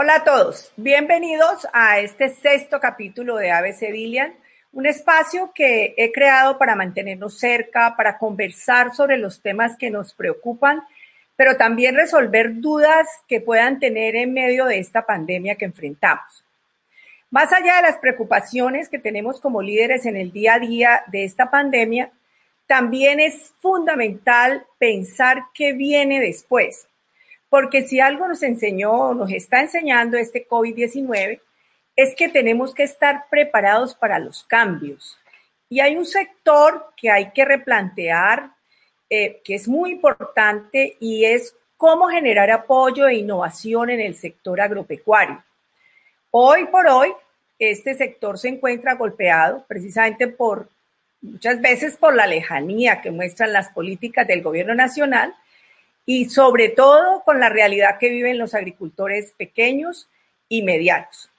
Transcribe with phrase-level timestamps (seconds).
[0.00, 4.32] Hola a todos, bienvenidos a este sexto capítulo de Ave Civilian,
[4.72, 10.14] un espacio que he creado para mantenernos cerca, para conversar sobre los temas que nos
[10.14, 10.84] preocupan,
[11.34, 16.44] pero también resolver dudas que puedan tener en medio de esta pandemia que enfrentamos.
[17.32, 21.24] Más allá de las preocupaciones que tenemos como líderes en el día a día de
[21.24, 22.12] esta pandemia,
[22.68, 26.87] también es fundamental pensar qué viene después
[27.50, 31.40] porque si algo nos enseñó o nos está enseñando este COVID-19
[31.96, 35.18] es que tenemos que estar preparados para los cambios.
[35.68, 38.52] Y hay un sector que hay que replantear,
[39.10, 44.60] eh, que es muy importante, y es cómo generar apoyo e innovación en el sector
[44.60, 45.42] agropecuario.
[46.30, 47.12] Hoy por hoy,
[47.58, 50.68] este sector se encuentra golpeado precisamente por,
[51.20, 55.34] muchas veces por la lejanía que muestran las políticas del gobierno nacional
[56.10, 60.08] y sobre todo con la realidad que viven los agricultores pequeños
[60.48, 61.30] y medianos.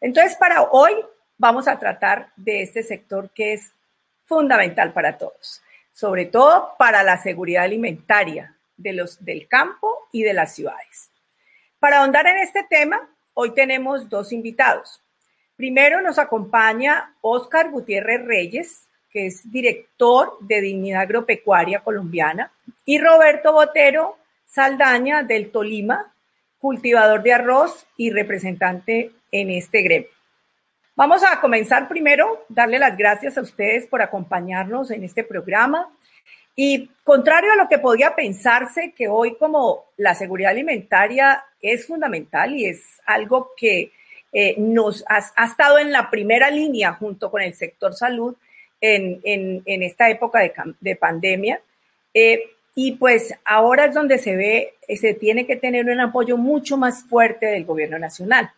[0.00, 0.90] Entonces, para hoy
[1.38, 3.72] vamos a tratar de este sector que es
[4.24, 5.62] fundamental para todos,
[5.92, 11.12] sobre todo para la seguridad alimentaria de los del campo y de las ciudades.
[11.78, 15.00] Para ahondar en este tema, hoy tenemos dos invitados.
[15.54, 22.52] Primero nos acompaña Óscar Gutiérrez Reyes, que es director de Dignidad Agropecuaria Colombiana,
[22.84, 24.16] y Roberto Botero
[24.46, 26.12] Saldaña del Tolima,
[26.58, 30.08] cultivador de arroz y representante en este gremio.
[30.96, 35.88] Vamos a comenzar primero, darle las gracias a ustedes por acompañarnos en este programa.
[36.54, 42.54] Y contrario a lo que podía pensarse, que hoy como la seguridad alimentaria es fundamental
[42.54, 43.92] y es algo que
[44.32, 48.36] eh, nos ha, estado en la primera línea junto con el sector salud,
[48.80, 50.40] en, esta época
[50.80, 51.60] de, pandemia.
[52.14, 52.42] Eh,
[52.74, 57.04] y pues ahora es donde se ve, se tiene que tener un apoyo mucho más
[57.04, 58.50] fuerte del gobierno nacional.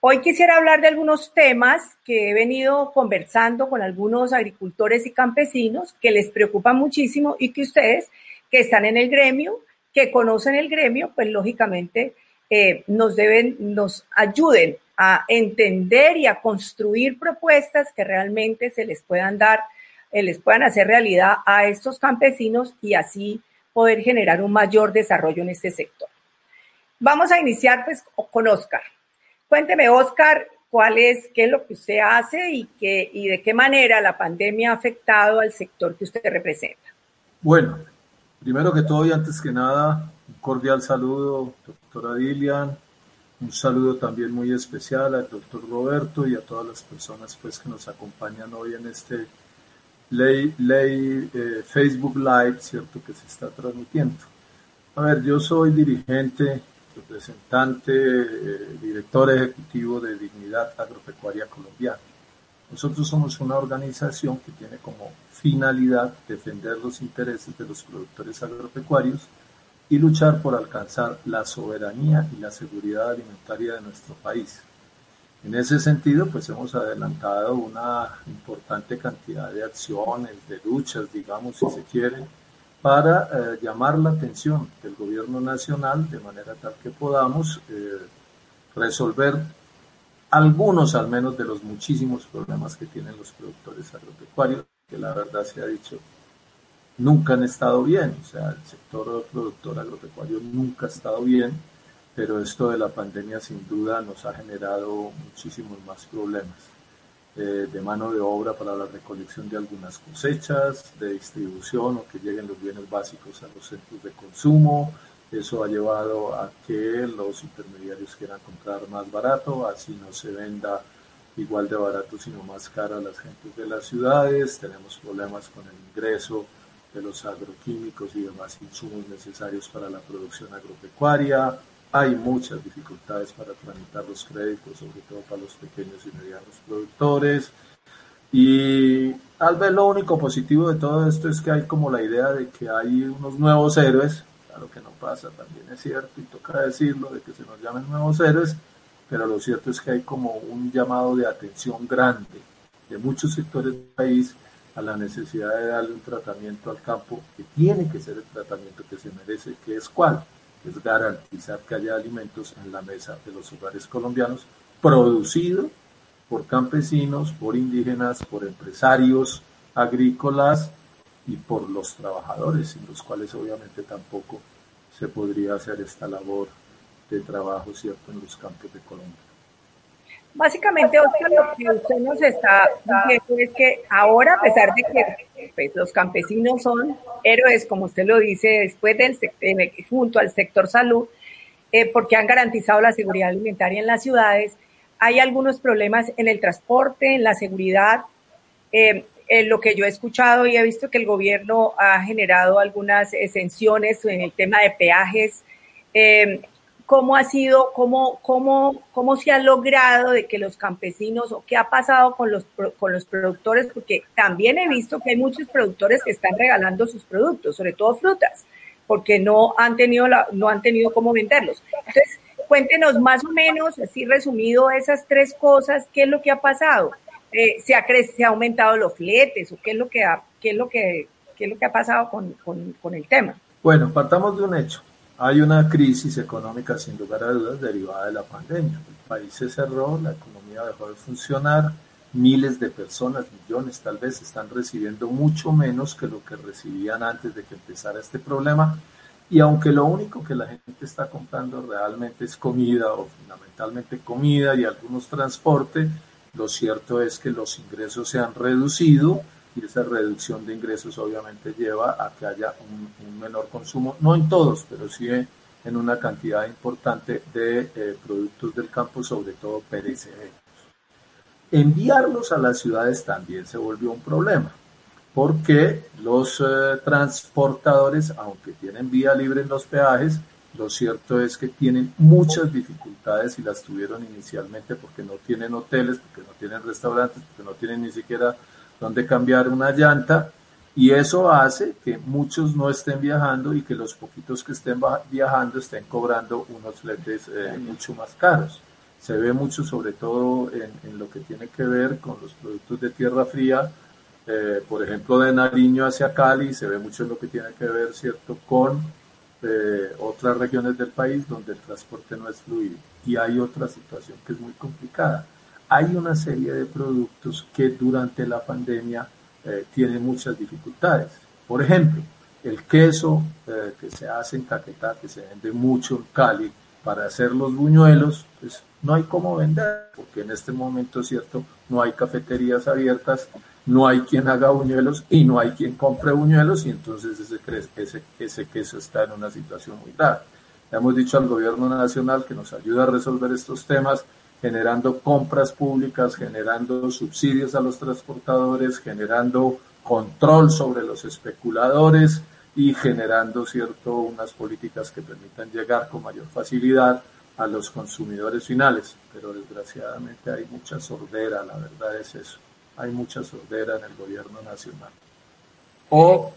[0.00, 5.94] Hoy quisiera hablar de algunos temas que he venido conversando con algunos agricultores y campesinos
[6.00, 8.10] que les preocupan muchísimo y que ustedes
[8.50, 9.60] que están en el gremio,
[9.94, 12.14] que conocen el gremio, pues lógicamente
[12.50, 19.02] eh, nos deben, nos ayuden a entender y a construir propuestas que realmente se les
[19.02, 19.60] puedan dar,
[20.12, 25.42] eh, les puedan hacer realidad a estos campesinos y así poder generar un mayor desarrollo
[25.42, 26.08] en este sector.
[27.00, 28.82] Vamos a iniciar pues con Oscar.
[29.48, 33.52] Cuénteme, Oscar, cuál es, qué es lo que usted hace y, qué, y de qué
[33.52, 36.94] manera la pandemia ha afectado al sector que usted representa.
[37.40, 37.78] Bueno,
[38.40, 42.76] primero que todo y antes que nada, un cordial saludo, doctora Dilian,
[43.40, 47.68] un saludo también muy especial al doctor Roberto y a todas las personas pues, que
[47.68, 49.26] nos acompañan hoy en este
[50.10, 53.00] ley, ley eh, Facebook Live, ¿cierto?
[53.04, 54.16] Que se está transmitiendo.
[54.96, 56.62] A ver, yo soy dirigente,
[56.94, 61.98] representante, eh, director ejecutivo de Dignidad Agropecuaria Colombiana.
[62.70, 69.20] Nosotros somos una organización que tiene como finalidad defender los intereses de los productores agropecuarios
[69.88, 74.60] y luchar por alcanzar la soberanía y la seguridad alimentaria de nuestro país.
[75.44, 81.70] En ese sentido, pues hemos adelantado una importante cantidad de acciones, de luchas, digamos, si
[81.70, 82.24] se quiere,
[82.80, 87.98] para eh, llamar la atención del gobierno nacional de manera tal que podamos eh,
[88.74, 89.36] resolver
[90.30, 95.44] algunos al menos de los muchísimos problemas que tienen los productores agropecuarios, que la verdad
[95.44, 95.98] se ha dicho
[96.98, 101.52] nunca han estado bien, o sea, el sector productor agropecuario nunca ha estado bien,
[102.14, 106.74] pero esto de la pandemia sin duda nos ha generado muchísimos más problemas
[107.36, 112.20] eh, de mano de obra para la recolección de algunas cosechas, de distribución o que
[112.20, 114.94] lleguen los bienes básicos a los centros de consumo.
[115.32, 120.80] Eso ha llevado a que los intermediarios quieran comprar más barato, así no se venda
[121.36, 124.60] igual de barato, sino más caro a las gentes de las ciudades.
[124.60, 126.46] Tenemos problemas con el ingreso
[126.94, 131.58] de los agroquímicos y demás insumos necesarios para la producción agropecuaria.
[131.92, 137.50] Hay muchas dificultades para tramitar los créditos, sobre todo para los pequeños y medianos productores.
[138.32, 142.32] Y tal vez lo único positivo de todo esto es que hay como la idea
[142.32, 146.62] de que hay unos nuevos héroes, claro que no pasa, también es cierto y toca
[146.62, 148.56] decirlo, de que se nos llamen nuevos héroes,
[149.08, 152.40] pero lo cierto es que hay como un llamado de atención grande
[152.88, 154.34] de muchos sectores del país
[154.74, 158.82] a la necesidad de darle un tratamiento al campo que tiene que ser el tratamiento
[158.88, 160.24] que se merece, que es cuál,
[160.64, 164.46] es garantizar que haya alimentos en la mesa de los hogares colombianos
[164.80, 165.70] producido
[166.28, 169.42] por campesinos, por indígenas, por empresarios
[169.74, 170.70] agrícolas
[171.26, 174.40] y por los trabajadores, sin los cuales obviamente tampoco
[174.98, 176.48] se podría hacer esta labor
[177.10, 179.23] de trabajo, ¿cierto?, en los campos de Colombia.
[180.34, 185.50] Básicamente, Oscar, lo que usted nos está diciendo es que ahora, a pesar de que
[185.54, 189.16] pues, los campesinos son héroes, como usted lo dice, después del
[189.88, 191.08] junto al sector salud,
[191.70, 194.56] eh, porque han garantizado la seguridad alimentaria en las ciudades,
[194.98, 198.02] hay algunos problemas en el transporte, en la seguridad.
[198.72, 202.58] Eh, en lo que yo he escuchado y he visto que el gobierno ha generado
[202.58, 205.42] algunas exenciones en el tema de peajes.
[205.94, 206.40] Eh,
[206.86, 211.56] cómo ha sido, cómo, cómo, cómo se ha logrado de que los campesinos o qué
[211.56, 212.44] ha pasado con los,
[212.78, 217.04] con los productores, porque también he visto que hay muchos productores que están regalando sus
[217.04, 218.44] productos, sobre todo frutas,
[218.86, 221.62] porque no han tenido, la, no han tenido cómo venderlos.
[221.78, 226.40] Entonces, cuéntenos más o menos, así resumido, esas tres cosas, qué es lo que ha
[226.40, 226.92] pasado.
[227.32, 227.84] Eh, se, ha
[228.14, 231.08] se ha aumentado los fletes o qué es lo que ha, qué es lo que,
[231.34, 233.36] qué es lo que ha pasado con, con, con el tema.
[233.62, 234.82] Bueno, partamos de un hecho
[235.18, 238.78] hay una crisis económica sin lugar a dudas derivada de la pandemia.
[238.78, 241.72] El país se cerró, la economía dejó de funcionar,
[242.12, 247.34] miles de personas, millones tal vez, están recibiendo mucho menos que lo que recibían antes
[247.34, 248.78] de que empezara este problema.
[249.30, 254.54] Y aunque lo único que la gente está comprando realmente es comida o fundamentalmente comida
[254.54, 255.88] y algunos transporte,
[256.36, 259.22] lo cierto es que los ingresos se han reducido
[259.56, 264.28] y esa reducción de ingresos obviamente lleva a que haya un, menor consumo, no en
[264.28, 270.34] todos, pero sí en una cantidad importante de eh, productos del campo, sobre todo perecederos.
[271.50, 274.50] Enviarlos a las ciudades también se volvió un problema,
[275.14, 280.18] porque los eh, transportadores, aunque tienen vía libre en los peajes,
[280.58, 285.98] lo cierto es que tienen muchas dificultades y las tuvieron inicialmente porque no tienen hoteles,
[285.98, 288.36] porque no tienen restaurantes, porque no tienen ni siquiera
[288.84, 290.30] donde cambiar una llanta
[290.76, 294.78] y eso hace que muchos no estén viajando y que los poquitos que estén
[295.10, 298.60] viajando estén cobrando unos fletes eh, mucho más caros.
[299.00, 302.90] Se ve mucho sobre todo en, lo que tiene que ver con los productos de
[302.90, 303.70] tierra fría,
[304.26, 307.66] eh, por ejemplo de Nariño hacia Cali, se ve mucho en lo que tiene que
[307.66, 308.82] ver, ¿cierto?, con
[309.42, 312.76] eh, otras regiones del país donde el transporte no es fluido.
[313.06, 315.26] Y hay otra situación que es muy complicada
[315.74, 319.08] hay una serie de productos que durante la pandemia
[319.44, 321.08] eh, tienen muchas dificultades.
[321.48, 322.00] Por ejemplo,
[322.44, 326.52] el queso eh, que se hace en Caquetá, que se vende mucho en Cali
[326.84, 331.82] para hacer los buñuelos, pues no hay cómo vender, porque en este momento, cierto, no
[331.82, 333.26] hay cafeterías abiertas,
[333.66, 337.40] no hay quien haga buñuelos y no hay quien compre buñuelos y entonces ese,
[337.74, 340.20] ese, ese queso está en una situación muy grave.
[340.70, 344.04] Le hemos dicho al gobierno nacional que nos ayuda a resolver estos temas
[344.44, 352.20] generando compras públicas, generando subsidios a los transportadores, generando control sobre los especuladores
[352.54, 357.02] y generando cierto unas políticas que permitan llegar con mayor facilidad
[357.38, 358.94] a los consumidores finales.
[359.14, 362.36] Pero desgraciadamente hay mucha sordera, la verdad es eso.
[362.76, 364.90] Hay mucha sordera en el gobierno nacional.
[365.88, 366.34] O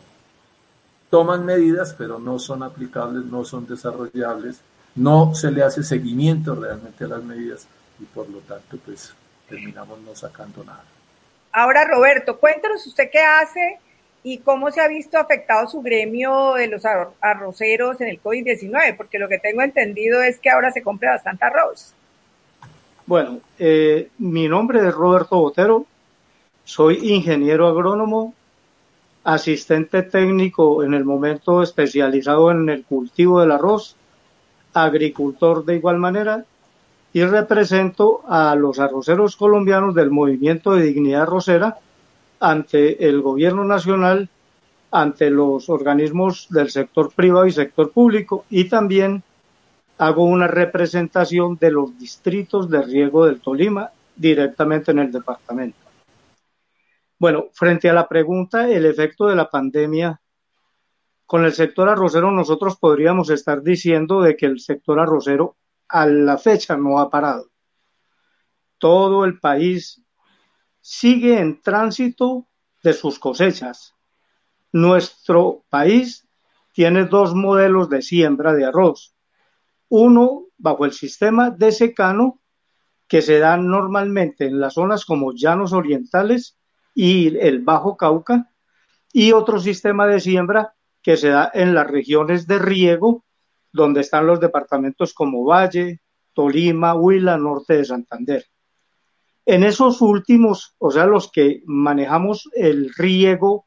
[1.10, 4.62] toman medidas, pero no son aplicables, no son desarrollables,
[4.96, 7.68] no se le hace seguimiento realmente a las medidas
[8.00, 9.14] y por lo tanto pues
[9.48, 10.84] terminamos no sacando nada.
[11.52, 13.80] Ahora Roberto, cuéntanos usted qué hace
[14.24, 16.84] y cómo se ha visto afectado su gremio de los
[17.22, 21.46] arroceros en el COVID-19, porque lo que tengo entendido es que ahora se compra bastante
[21.46, 21.94] arroz.
[23.06, 25.86] Bueno, eh, mi nombre es Roberto Botero,
[26.66, 28.34] soy ingeniero agrónomo,
[29.24, 33.96] asistente técnico en el momento especializado en el cultivo del arroz,
[34.74, 36.44] agricultor de igual manera
[37.14, 41.78] y represento a los arroceros colombianos del Movimiento de Dignidad Arrocera
[42.40, 44.30] ante el gobierno nacional,
[44.92, 49.24] ante los organismos del sector privado y sector público y también
[49.98, 55.78] hago una representación de los distritos de riego del Tolima directamente en el departamento.
[57.20, 60.22] Bueno, frente a la pregunta, el efecto de la pandemia
[61.26, 65.56] con el sector arrocero, nosotros podríamos estar diciendo de que el sector arrocero
[65.90, 67.50] a la fecha no ha parado.
[68.78, 70.04] Todo el país
[70.82, 72.48] sigue en tránsito
[72.84, 73.96] de sus cosechas.
[74.72, 76.28] Nuestro país
[76.74, 79.16] tiene dos modelos de siembra de arroz.
[79.90, 82.42] Uno bajo el sistema de secano
[83.08, 86.58] que se da normalmente en las zonas como llanos orientales
[86.94, 88.52] y el Bajo Cauca,
[89.14, 93.24] y otro sistema de siembra que se da en las regiones de riego
[93.72, 96.02] donde están los departamentos como Valle,
[96.34, 98.46] Tolima, Huila, Norte de Santander.
[99.46, 103.66] En esos últimos, o sea, los que manejamos el riego,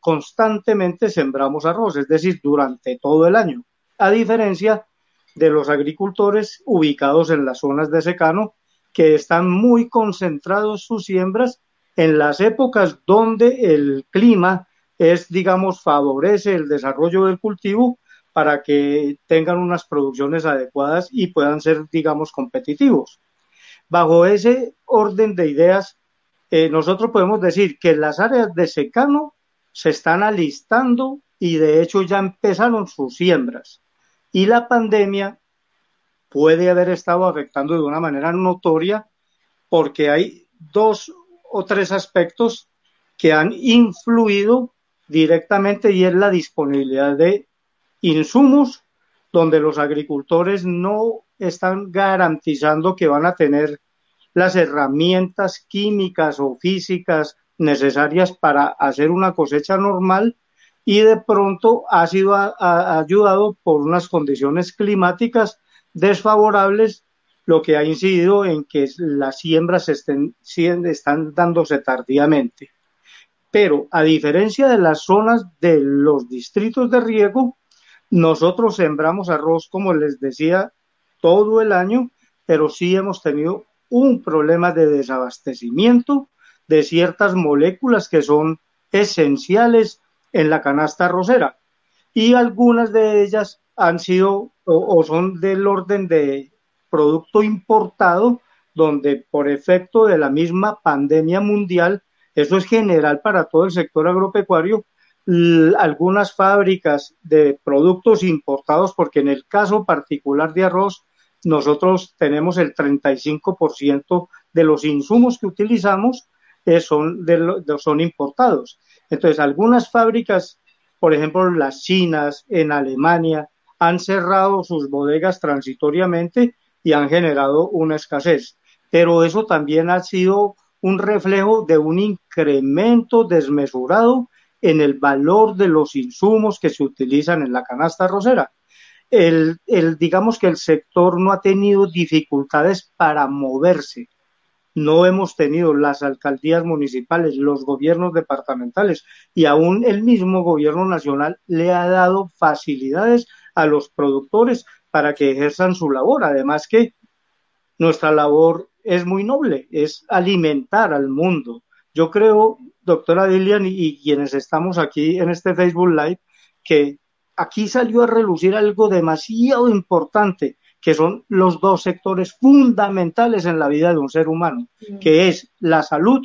[0.00, 3.64] constantemente sembramos arroz, es decir, durante todo el año,
[3.98, 4.86] a diferencia
[5.34, 8.54] de los agricultores ubicados en las zonas de secano
[8.92, 11.60] que están muy concentrados sus siembras
[11.96, 17.98] en las épocas donde el clima es, digamos, favorece el desarrollo del cultivo
[18.38, 23.20] para que tengan unas producciones adecuadas y puedan ser, digamos, competitivos.
[23.88, 25.98] Bajo ese orden de ideas,
[26.48, 29.34] eh, nosotros podemos decir que las áreas de secano
[29.72, 33.82] se están alistando y de hecho ya empezaron sus siembras.
[34.30, 35.40] Y la pandemia
[36.28, 39.08] puede haber estado afectando de una manera notoria
[39.68, 41.12] porque hay dos
[41.50, 42.68] o tres aspectos
[43.16, 44.76] que han influido
[45.08, 47.48] directamente y es la disponibilidad de
[48.00, 48.84] insumos
[49.32, 53.80] donde los agricultores no están garantizando que van a tener
[54.34, 60.36] las herramientas químicas o físicas necesarias para hacer una cosecha normal
[60.84, 65.58] y de pronto ha sido ayudado por unas condiciones climáticas
[65.92, 67.04] desfavorables,
[67.44, 72.70] lo que ha incidido en que las siembras estén, están dándose tardíamente.
[73.50, 77.57] Pero a diferencia de las zonas de los distritos de riego,
[78.10, 80.72] nosotros sembramos arroz, como les decía,
[81.20, 82.10] todo el año,
[82.46, 86.28] pero sí hemos tenido un problema de desabastecimiento
[86.66, 88.60] de ciertas moléculas que son
[88.92, 90.00] esenciales
[90.32, 91.58] en la canasta arrocera.
[92.12, 96.52] Y algunas de ellas han sido o, son del orden de
[96.90, 98.40] producto importado,
[98.74, 102.02] donde por efecto de la misma pandemia mundial,
[102.34, 104.84] eso es general para todo el sector agropecuario,
[105.78, 111.04] algunas fábricas de productos importados, porque en el caso particular de arroz,
[111.44, 116.28] nosotros tenemos el 35% de los insumos que utilizamos
[116.64, 117.26] eh, son,
[117.78, 118.78] son importados.
[119.10, 120.60] Entonces, algunas fábricas,
[120.98, 127.96] por ejemplo, las chinas en Alemania, han cerrado sus bodegas transitoriamente y han generado una
[127.96, 128.56] escasez.
[128.90, 134.28] Pero eso también ha sido un reflejo de un incremento desmesurado
[134.60, 138.52] en el valor de los insumos que se utilizan en la canasta arrocera.
[139.10, 144.08] El, el, digamos que el sector no ha tenido dificultades para moverse.
[144.74, 151.40] No hemos tenido las alcaldías municipales, los gobiernos departamentales y aún el mismo gobierno nacional
[151.46, 156.24] le ha dado facilidades a los productores para que ejerzan su labor.
[156.24, 156.94] Además que
[157.78, 161.62] nuestra labor es muy noble, es alimentar al mundo.
[161.98, 166.20] Yo creo doctora Dilian y, quienes estamos aquí en este Facebook Live,
[166.62, 167.00] que
[167.34, 173.66] aquí salió a relucir algo demasiado importante, que son los dos sectores fundamentales en la
[173.66, 174.68] vida de un ser humano,
[175.00, 176.24] que es la salud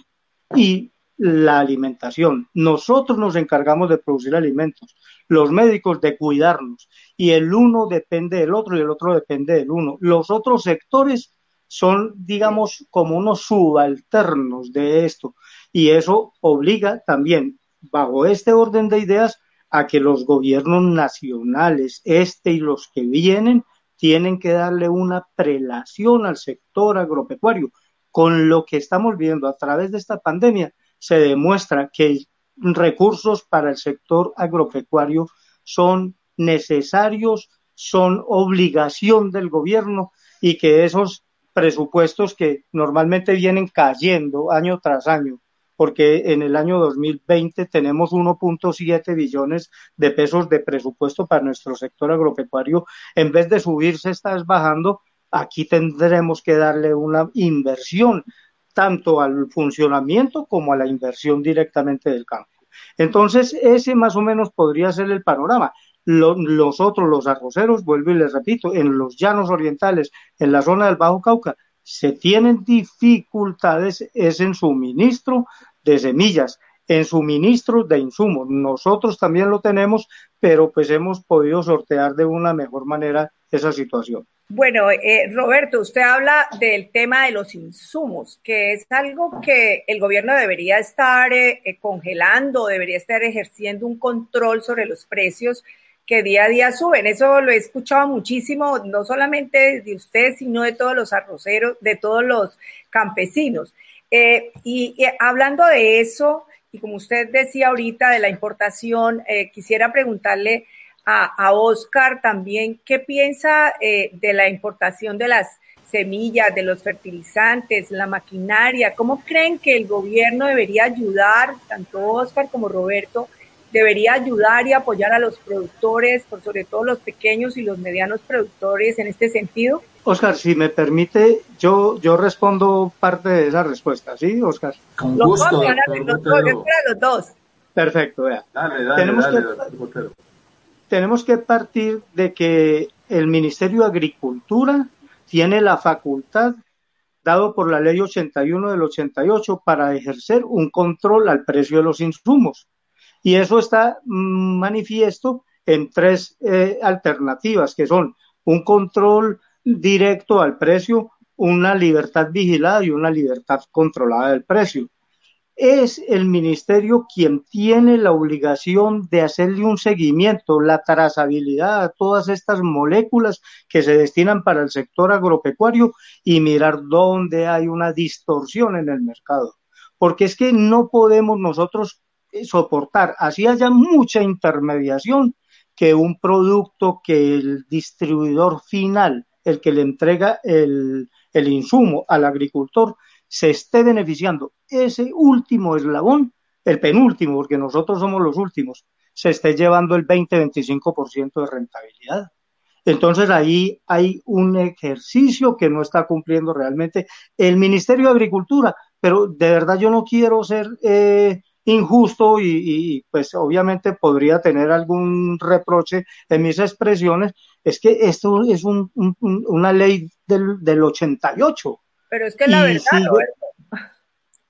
[0.55, 2.49] y la alimentación.
[2.53, 4.95] Nosotros nos encargamos de producir alimentos,
[5.27, 6.87] los médicos de cuidarnos,
[7.17, 9.97] y el uno depende del otro y el otro depende del uno.
[10.01, 11.33] Los otros sectores
[11.65, 15.33] son, digamos, como unos subalternos de esto
[15.73, 19.39] y eso obliga también, bajo este orden de ideas,
[19.71, 23.65] a que los gobiernos nacionales, este y los que vienen,
[23.97, 27.71] tienen que darle una prelación al sector agropecuario.
[28.11, 32.19] Con lo que estamos viendo a través de esta pandemia, se demuestra que
[32.55, 35.27] recursos para el sector agropecuario
[35.63, 44.79] son necesarios, son obligación del gobierno y que esos presupuestos que normalmente vienen cayendo año
[44.79, 45.42] tras año
[45.83, 52.09] porque en el año 2020 tenemos 1.7 billones de pesos de presupuesto para nuestro sector
[52.09, 52.85] agropecuario.
[53.15, 55.01] En vez de subirse, está bajando.
[55.29, 58.23] Aquí tendremos que darle una inversión
[58.73, 62.65] tanto al funcionamiento como a la inversión directamente del campo.
[62.97, 65.73] Entonces, ese más o menos podría ser el panorama.
[66.05, 70.85] los otros, los arroceros, vuelvo y les repito, en los llanos orientales, en la zona
[70.85, 75.45] del Bajo Cauca, se tienen dificultades es en suministro
[75.83, 78.47] de semillas, en suministro de insumos.
[78.49, 80.07] Nosotros también lo tenemos,
[80.39, 84.27] pero pues hemos podido sortear de una mejor manera esa situación.
[84.49, 89.99] Bueno, eh, Roberto, usted habla del tema de los insumos, que es algo que el
[89.99, 95.63] gobierno debería estar eh, eh, congelando, debería estar ejerciendo un control sobre los precios
[96.05, 97.07] que día a día suben.
[97.07, 101.95] Eso lo he escuchado muchísimo, no solamente de usted, sino de todos los arroceros, de
[101.95, 102.59] todos los
[102.89, 103.73] campesinos.
[104.15, 109.91] Eh, y, hablando de eso, y como usted decía ahorita de la importación, eh, quisiera
[109.91, 110.67] preguntarle
[111.03, 115.47] a, Oscar también qué piensa eh, de la importación de las
[115.89, 118.93] semillas, de los fertilizantes, la maquinaria.
[118.93, 123.27] ¿Cómo creen que el gobierno debería ayudar, tanto Oscar como Roberto,
[123.71, 128.21] debería ayudar y apoyar a los productores, por sobre todo los pequeños y los medianos
[128.21, 129.81] productores en este sentido?
[130.05, 134.75] Oscar, si me permite, yo, yo respondo parte de esa respuesta, ¿sí, Oscar?
[134.97, 137.33] Con gusto, los, dos,
[137.73, 138.43] Perfecto, vea.
[138.53, 139.99] Dale, dale, tenemos, que,
[140.89, 144.87] tenemos que partir de que el Ministerio de Agricultura
[145.27, 146.53] tiene la facultad
[147.23, 152.01] dado por la ley 81 del 88 para ejercer un control al precio de los
[152.01, 152.67] insumos.
[153.23, 160.57] Y eso está mm, manifiesto en tres eh, alternativas, que son un control directo al
[160.57, 164.87] precio, una libertad vigilada y una libertad controlada del precio
[165.55, 172.27] es el ministerio quien tiene la obligación de hacerle un seguimiento, la trazabilidad a todas
[172.27, 175.93] estas moléculas que se destinan para el sector agropecuario
[176.23, 179.55] y mirar dónde hay una distorsión en el mercado.
[179.97, 182.01] Porque es que no podemos nosotros
[182.31, 185.35] eh, soportar, así haya mucha intermediación,
[185.75, 192.25] que un producto que el distribuidor final, el que le entrega el, el insumo al
[192.25, 192.95] agricultor,
[193.27, 196.33] se esté beneficiando ese último eslabón,
[196.65, 202.27] el penúltimo, porque nosotros somos los últimos, se esté llevando el 20-25% de rentabilidad.
[202.85, 207.07] Entonces ahí hay un ejercicio que no está cumpliendo realmente
[207.37, 213.33] el Ministerio de Agricultura, pero de verdad yo no quiero ser eh, injusto y, pues
[213.35, 220.63] obviamente podría tener algún reproche en mis expresiones, es que esto es una ley del,
[220.63, 221.79] del 88
[222.13, 223.01] pero es que la verdad,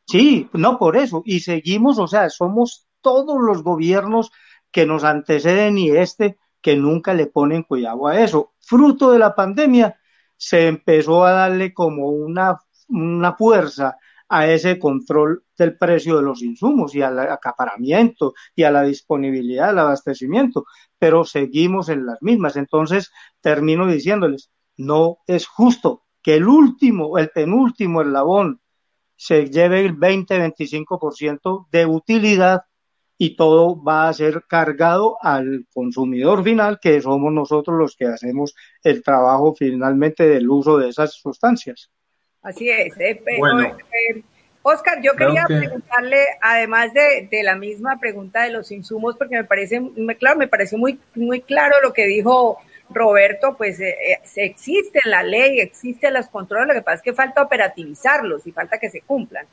[0.05, 1.24] Sí, no por eso.
[1.25, 4.34] Y seguimos, o sea, somos todos los gobiernos
[4.70, 8.51] que nos anteceden y este que nunca le ponen cuidado a eso.
[8.60, 9.98] Fruto de la pandemia,
[10.36, 13.98] se empezó a darle como una, una fuerza
[14.30, 19.68] a ese control del precio de los insumos y al acaparamiento y a la disponibilidad
[19.68, 20.65] del abastecimiento,
[20.98, 22.56] pero seguimos en las mismas.
[22.56, 23.12] Entonces,
[23.42, 28.62] termino diciéndoles, no es justo que el último, el penúltimo eslabón
[29.15, 32.64] se lleve el 20-25% de utilidad
[33.18, 38.55] y todo va a ser cargado al consumidor final, que somos nosotros los que hacemos
[38.83, 41.92] el trabajo finalmente del uso de esas sustancias.
[42.44, 42.98] Así es.
[43.00, 44.22] Eh, eh,
[44.62, 49.44] Oscar, yo quería preguntarle, además de, de, la misma pregunta de los insumos, porque me
[49.44, 49.82] parece,
[50.18, 52.60] claro, me pareció muy, muy claro lo que dijo
[52.94, 57.14] Roberto, pues eh, eh, existe la ley, existen los controles, lo que pasa es que
[57.14, 59.46] falta operativizarlos y falta que se cumplan.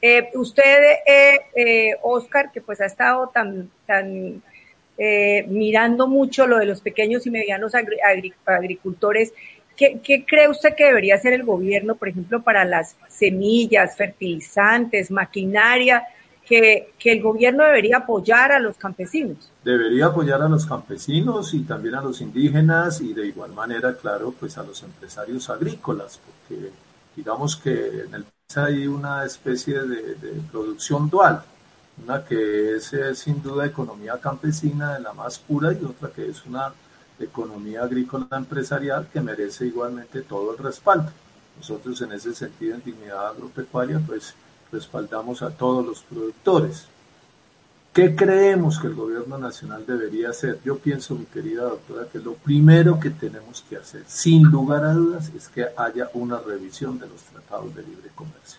[0.00, 0.98] Eh, usted,
[2.02, 4.42] Oscar, que pues ha estado tan, tan
[4.96, 7.72] mirando mucho lo de los pequeños y medianos
[8.46, 9.32] agricultores,
[9.76, 15.10] ¿qué, ¿qué cree usted que debería hacer el gobierno, por ejemplo, para las semillas, fertilizantes,
[15.10, 16.04] maquinaria?
[16.46, 19.50] que, el gobierno debería apoyar a los campesinos.
[19.64, 24.34] Debería apoyar a los campesinos y también a los indígenas y de igual manera, claro,
[24.38, 26.70] pues a los empresarios agrícolas, porque
[27.16, 30.16] digamos que en el país hay una especie de,
[30.50, 31.42] producción dual,
[32.04, 36.44] una que es, sin duda economía campesina de la más pura y otra que es
[36.44, 36.72] una
[37.18, 41.10] economía agrícola empresarial que merece igualmente todo el respaldo.
[41.56, 44.34] Nosotros en ese sentido en dignidad agropecuaria pues
[44.72, 46.86] respaldamos a todos los productores.
[47.92, 50.58] ¿Qué creemos que el gobierno nacional debería hacer?
[50.64, 54.92] Yo pienso, mi querida doctora, que lo primero que tenemos que hacer, sin lugar a
[54.92, 58.58] dudas, es que haya una revisión de los tratados de libre comercio.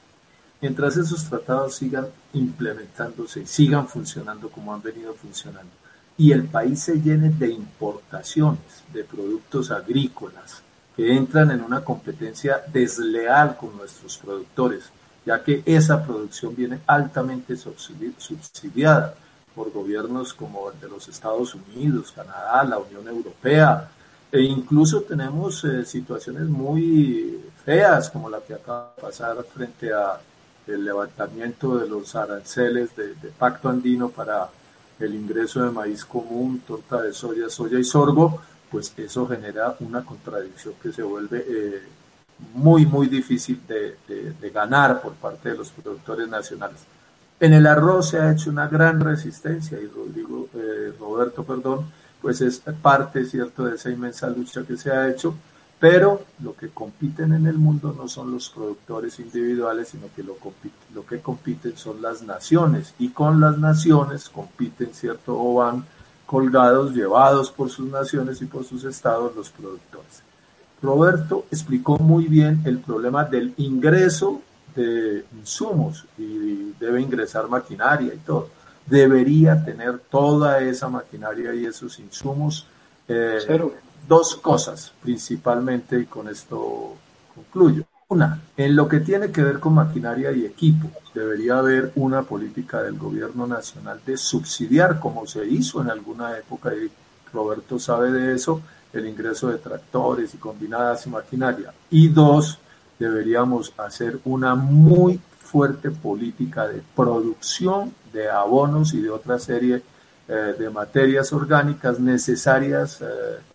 [0.62, 5.72] Mientras esos tratados sigan implementándose y sigan funcionando como han venido funcionando,
[6.18, 10.62] y el país se llene de importaciones de productos agrícolas
[10.96, 14.86] que entran en una competencia desleal con nuestros productores,
[15.26, 19.16] ya que esa producción viene altamente subsidiada
[19.54, 23.90] por gobiernos como el de los Estados Unidos, Canadá, la Unión Europea,
[24.32, 30.20] e incluso tenemos eh, situaciones muy feas como la que acaba de pasar frente a
[30.68, 34.50] el levantamiento de los aranceles de, pacto andino para
[35.00, 40.04] el ingreso de maíz común, torta de soya, soya y sorgo, pues eso genera una
[40.04, 41.84] contradicción que se vuelve eh,
[42.54, 46.82] muy, muy difícil de, ganar por parte de los productores nacionales.
[47.40, 51.86] En el arroz se ha hecho una gran resistencia y Rodrigo, eh, Roberto, perdón,
[52.22, 55.36] pues es parte, cierto, de esa inmensa lucha que se ha hecho,
[55.80, 60.38] pero lo que compiten en el mundo no son los productores individuales, sino que lo,
[61.06, 65.86] que compiten son las naciones y con las naciones compiten, cierto, o van
[66.26, 70.24] colgados, llevados por sus naciones y por sus estados los productores.
[70.82, 74.42] Roberto explicó muy bien el problema del ingreso
[74.76, 78.50] de insumos y debe ingresar maquinaria y todo.
[78.86, 82.68] debería tener toda esa maquinaria y esos insumos.
[83.08, 83.40] Eh,
[84.08, 86.96] dos cosas principalmente y con esto
[87.34, 87.84] concluyo.
[88.08, 92.84] Una, en lo que tiene que ver con maquinaria y equipo, debería haber una política
[92.84, 96.92] del gobierno nacional de subsidiar, como se hizo en alguna época, y
[97.34, 98.62] Roberto sabe de eso,
[98.94, 101.74] el ingreso de tractores y combinadas y maquinaria.
[101.90, 102.60] Y dos,
[103.00, 109.82] deberíamos hacer una muy fuerte política de producción de abonos y de otra serie
[110.28, 113.06] eh, de materias orgánicas necesarias eh,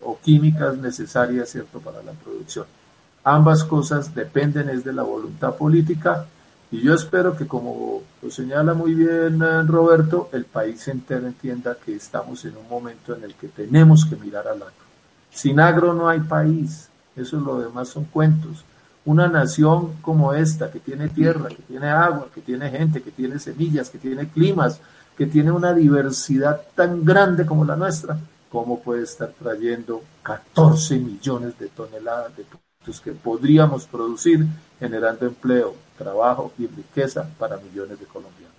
[0.01, 2.65] o químicas necesarias, ¿cierto?, para la producción.
[3.23, 6.25] Ambas cosas dependen es de la voluntad política
[6.71, 11.75] y yo espero que como lo señala muy bien eh, Roberto, el país entero entienda
[11.85, 14.73] que estamos en un momento en el que tenemos que mirar al agro.
[15.29, 18.63] Sin agro no hay país, eso es lo demás son cuentos.
[19.03, 23.39] Una nación como esta, que tiene tierra, que tiene agua, que tiene gente, que tiene
[23.39, 24.79] semillas, que tiene climas,
[25.21, 28.17] que tiene una diversidad tan grande como la nuestra,
[28.49, 34.47] ¿cómo puede estar trayendo 14 millones de toneladas de productos que podríamos producir
[34.79, 38.49] generando empleo, trabajo y riqueza para millones de colombianos?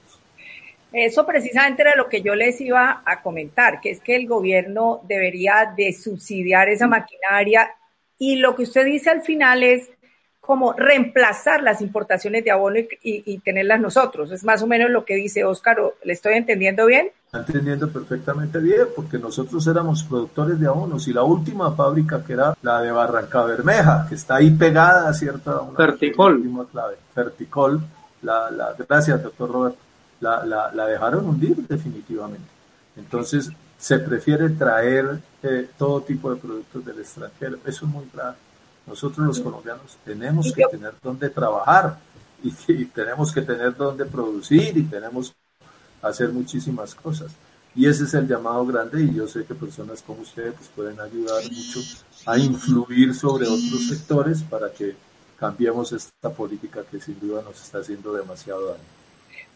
[0.92, 5.00] Eso precisamente era lo que yo les iba a comentar, que es que el gobierno
[5.08, 7.70] debería de subsidiar esa maquinaria
[8.18, 9.90] y lo que usted dice al final es
[10.42, 14.32] como reemplazar las importaciones de abono y, tenerlas nosotros.
[14.32, 17.10] Es más o menos lo que dice Óscar, ¿le estoy entendiendo bien?
[17.32, 22.56] Entendiendo perfectamente bien, porque nosotros éramos productores de abonos y la última fábrica que era
[22.60, 25.72] la de Barranca Bermeja, que está ahí pegada, ¿cierto?
[25.76, 26.42] Ferticol.
[26.72, 26.96] Clave.
[27.14, 27.80] Ferticol,
[28.22, 29.76] la, la, gracias doctor Robert,
[30.20, 32.48] la, la, la dejaron hundir definitivamente.
[32.96, 37.58] Entonces, se prefiere traer eh, todo tipo de productos del extranjero.
[37.64, 38.36] Eso es muy grave.
[38.86, 41.98] Nosotros los colombianos tenemos que tener donde trabajar
[42.42, 45.66] y, tenemos que tener donde producir y tenemos que
[46.06, 47.32] hacer muchísimas cosas.
[47.74, 51.00] Y ese es el llamado grande y yo sé que personas como ustedes pues, pueden
[51.00, 51.80] ayudar mucho
[52.26, 54.94] a influir sobre otros sectores para que
[55.38, 58.84] cambiemos esta política que sin duda nos está haciendo demasiado daño.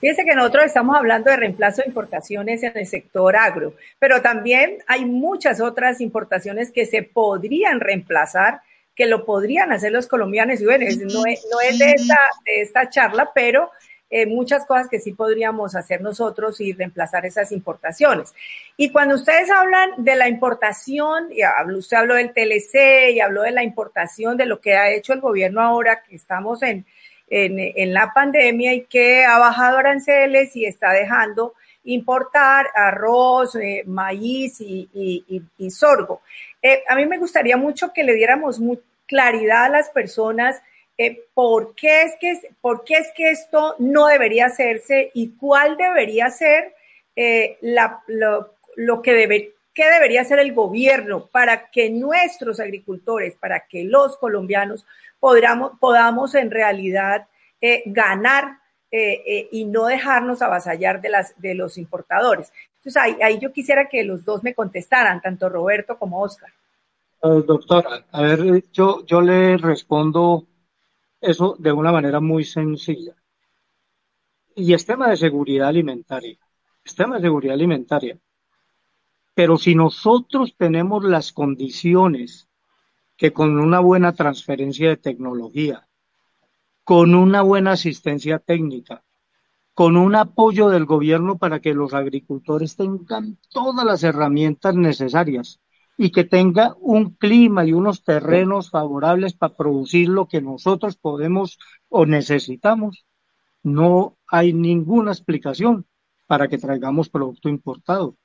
[0.01, 4.79] Fíjense que nosotros estamos hablando de reemplazo de importaciones en el sector agro, pero también
[4.87, 8.61] hay muchas otras importaciones que se podrían reemplazar
[8.97, 10.61] que lo podrían hacer los colombianos.
[10.61, 13.71] Y bueno, no es, no es de, esta, de esta charla, pero
[14.09, 18.35] eh, muchas cosas que sí podríamos hacer nosotros y reemplazar esas importaciones.
[18.77, 21.43] Y cuando ustedes hablan de la importación, y
[21.75, 25.21] usted habló del TLC y habló de la importación, de lo que ha hecho el
[25.21, 26.87] gobierno ahora que estamos en,
[27.29, 31.55] en, en la pandemia y que ha bajado aranceles y está dejando
[31.85, 36.23] importar arroz, eh, maíz y, y, y sorgo.
[36.69, 38.61] Eh, a mí me gustaría mucho que le diéramos
[39.07, 40.61] claridad a las personas
[40.99, 45.77] eh, por, qué es que, por qué es que esto no debería hacerse y cuál
[45.77, 46.75] debería ser
[47.15, 53.85] eh, lo, que debe, qué debería hacer el gobierno para que nuestros agricultores, para que
[53.85, 54.85] los colombianos
[55.21, 57.29] podamos, podamos en realidad
[57.87, 58.59] ganar
[58.91, 62.53] y no dejarnos avasallar de, las, de los importadores.
[62.87, 66.51] Entonces, ahí, yo quisiera que los dos me contestaran, tanto Roberto como Oscar.
[67.21, 70.47] Eh, doctora, a ver, yo, yo le respondo
[71.21, 73.17] eso de una manera muy sencilla.
[74.55, 76.39] Y es tema de seguridad alimentaria.
[76.85, 78.17] Es tema de seguridad alimentaria.
[79.35, 82.49] Pero si nosotros tenemos las condiciones
[83.17, 85.89] que con una buena transferencia de tecnología,
[86.85, 89.03] con una buena asistencia técnica,
[89.77, 95.61] con un apoyo del gobierno para que los agricultores tengan todas las herramientas necesarias
[95.99, 101.59] y que tenga un clima y unos terrenos favorables para producir lo que nosotros podemos
[101.91, 103.05] o necesitamos.
[103.63, 105.85] No hay ninguna explicación
[106.27, 108.17] para que traigamos producto importado.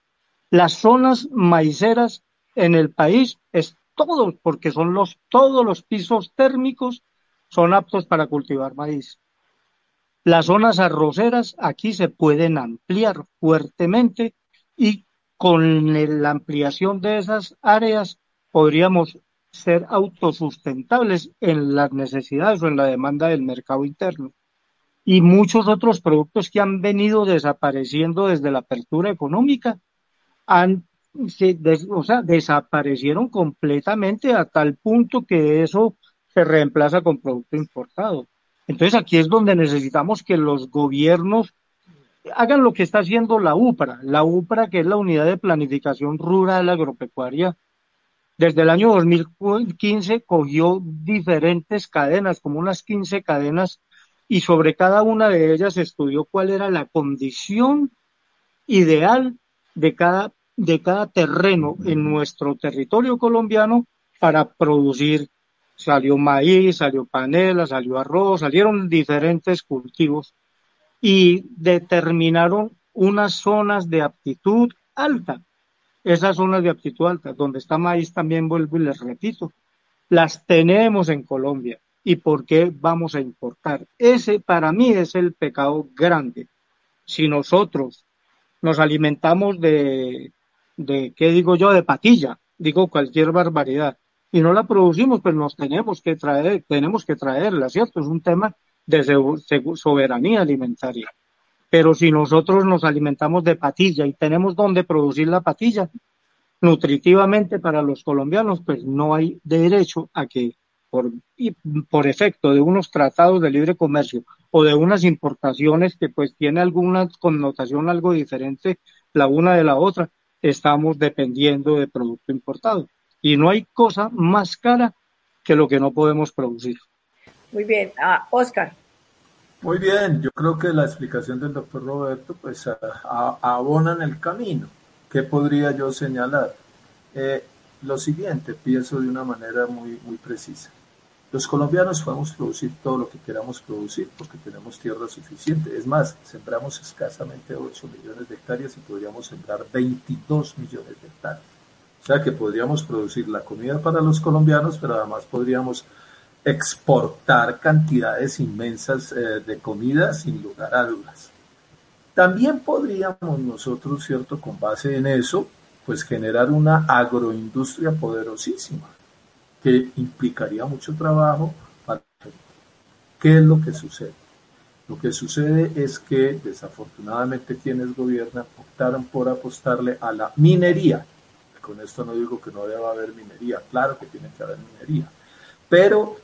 [0.51, 2.23] Las zonas maiceras
[2.55, 7.03] en el país es todo, porque son los, todos los pisos térmicos
[7.49, 9.19] son aptos para cultivar maíz.
[10.23, 14.36] Las zonas arroceras aquí se pueden ampliar fuertemente
[14.77, 15.05] y
[15.36, 18.19] con la ampliación de esas áreas
[18.51, 19.17] podríamos
[19.51, 24.34] ser autosustentables en las necesidades o en la demanda del mercado interno.
[25.03, 29.79] Y muchos otros productos que han venido desapareciendo desde la apertura económica
[30.45, 30.88] han,
[31.89, 38.27] o sea, desaparecieron completamente a tal punto que eso se reemplaza con producto importado.
[38.71, 41.53] Entonces aquí es donde necesitamos que los gobiernos
[42.34, 46.17] hagan lo que está haciendo la UPRA, la UPRA que es la Unidad de Planificación
[46.17, 47.57] Rural Agropecuaria.
[48.38, 53.81] Desde el año 2015 cogió diferentes cadenas, como unas 15 cadenas,
[54.29, 57.91] y sobre cada una de ellas estudió cuál era la condición
[58.67, 59.38] ideal
[59.75, 63.86] de cada, de cada terreno en nuestro territorio colombiano
[64.17, 65.27] para producir.
[65.83, 70.35] Salió maíz, salió panela, salió arroz, salieron diferentes cultivos
[71.01, 75.41] y determinaron unas zonas de aptitud alta.
[76.03, 79.51] Esas zonas de aptitud alta, donde está maíz también vuelvo y les repito,
[80.07, 81.79] las tenemos en Colombia.
[82.03, 83.87] ¿Y por qué vamos a importar?
[83.97, 86.47] Ese para mí es el pecado grande.
[87.05, 88.05] Si nosotros
[88.61, 90.31] nos alimentamos de,
[90.77, 93.97] de ¿qué digo yo?, de patilla, digo cualquier barbaridad,
[94.31, 97.99] y no la producimos, pues nos tenemos que traer, tenemos que traerla, ¿cierto?
[97.99, 99.03] Es un tema de
[99.75, 101.09] soberanía alimentaria.
[101.69, 105.89] Pero si nosotros nos alimentamos de patilla y tenemos donde producir la patilla
[106.61, 110.55] nutritivamente para los colombianos, pues no hay derecho a que
[110.89, 111.11] por,
[111.89, 116.59] por efecto de unos tratados de libre comercio o de unas importaciones que pues tiene
[116.59, 118.79] alguna connotación algo diferente
[119.13, 120.09] la una de la otra,
[120.41, 122.87] estamos dependiendo de producto importado.
[123.21, 124.93] Y no hay cosa más cara
[125.43, 126.77] que lo que no podemos producir.
[127.51, 127.91] Muy bien.
[128.01, 128.73] Ah, Oscar.
[129.62, 132.67] Muy bien, yo creo que la explicación del doctor Roberto pues
[133.41, 134.67] abona en el camino.
[135.10, 136.55] ¿Qué podría yo señalar?
[137.13, 137.43] Eh,
[137.84, 140.71] lo siguiente, pienso de una manera muy, muy precisa.
[141.31, 145.77] Los colombianos podemos producir todo lo que queramos producir porque tenemos tierra suficiente.
[145.77, 151.50] Es más, sembramos escasamente 8 millones de hectáreas y podríamos sembrar 22 millones de hectáreas.
[152.01, 155.85] O sea que podríamos producir la comida para los colombianos, pero además podríamos
[156.43, 161.29] exportar cantidades inmensas eh, de comida sin lugar a dudas.
[162.15, 164.41] También podríamos nosotros, ¿cierto?
[164.41, 165.47] Con base en eso,
[165.85, 168.87] pues generar una agroindustria poderosísima
[169.61, 171.53] que implicaría mucho trabajo.
[171.85, 172.01] Para...
[173.19, 174.13] ¿Qué es lo que sucede?
[174.87, 181.05] Lo que sucede es que desafortunadamente quienes gobiernan optaron por apostarle a la minería.
[181.62, 185.08] Con esto no digo que no deba haber minería, claro que tiene que haber minería,
[185.69, 186.17] pero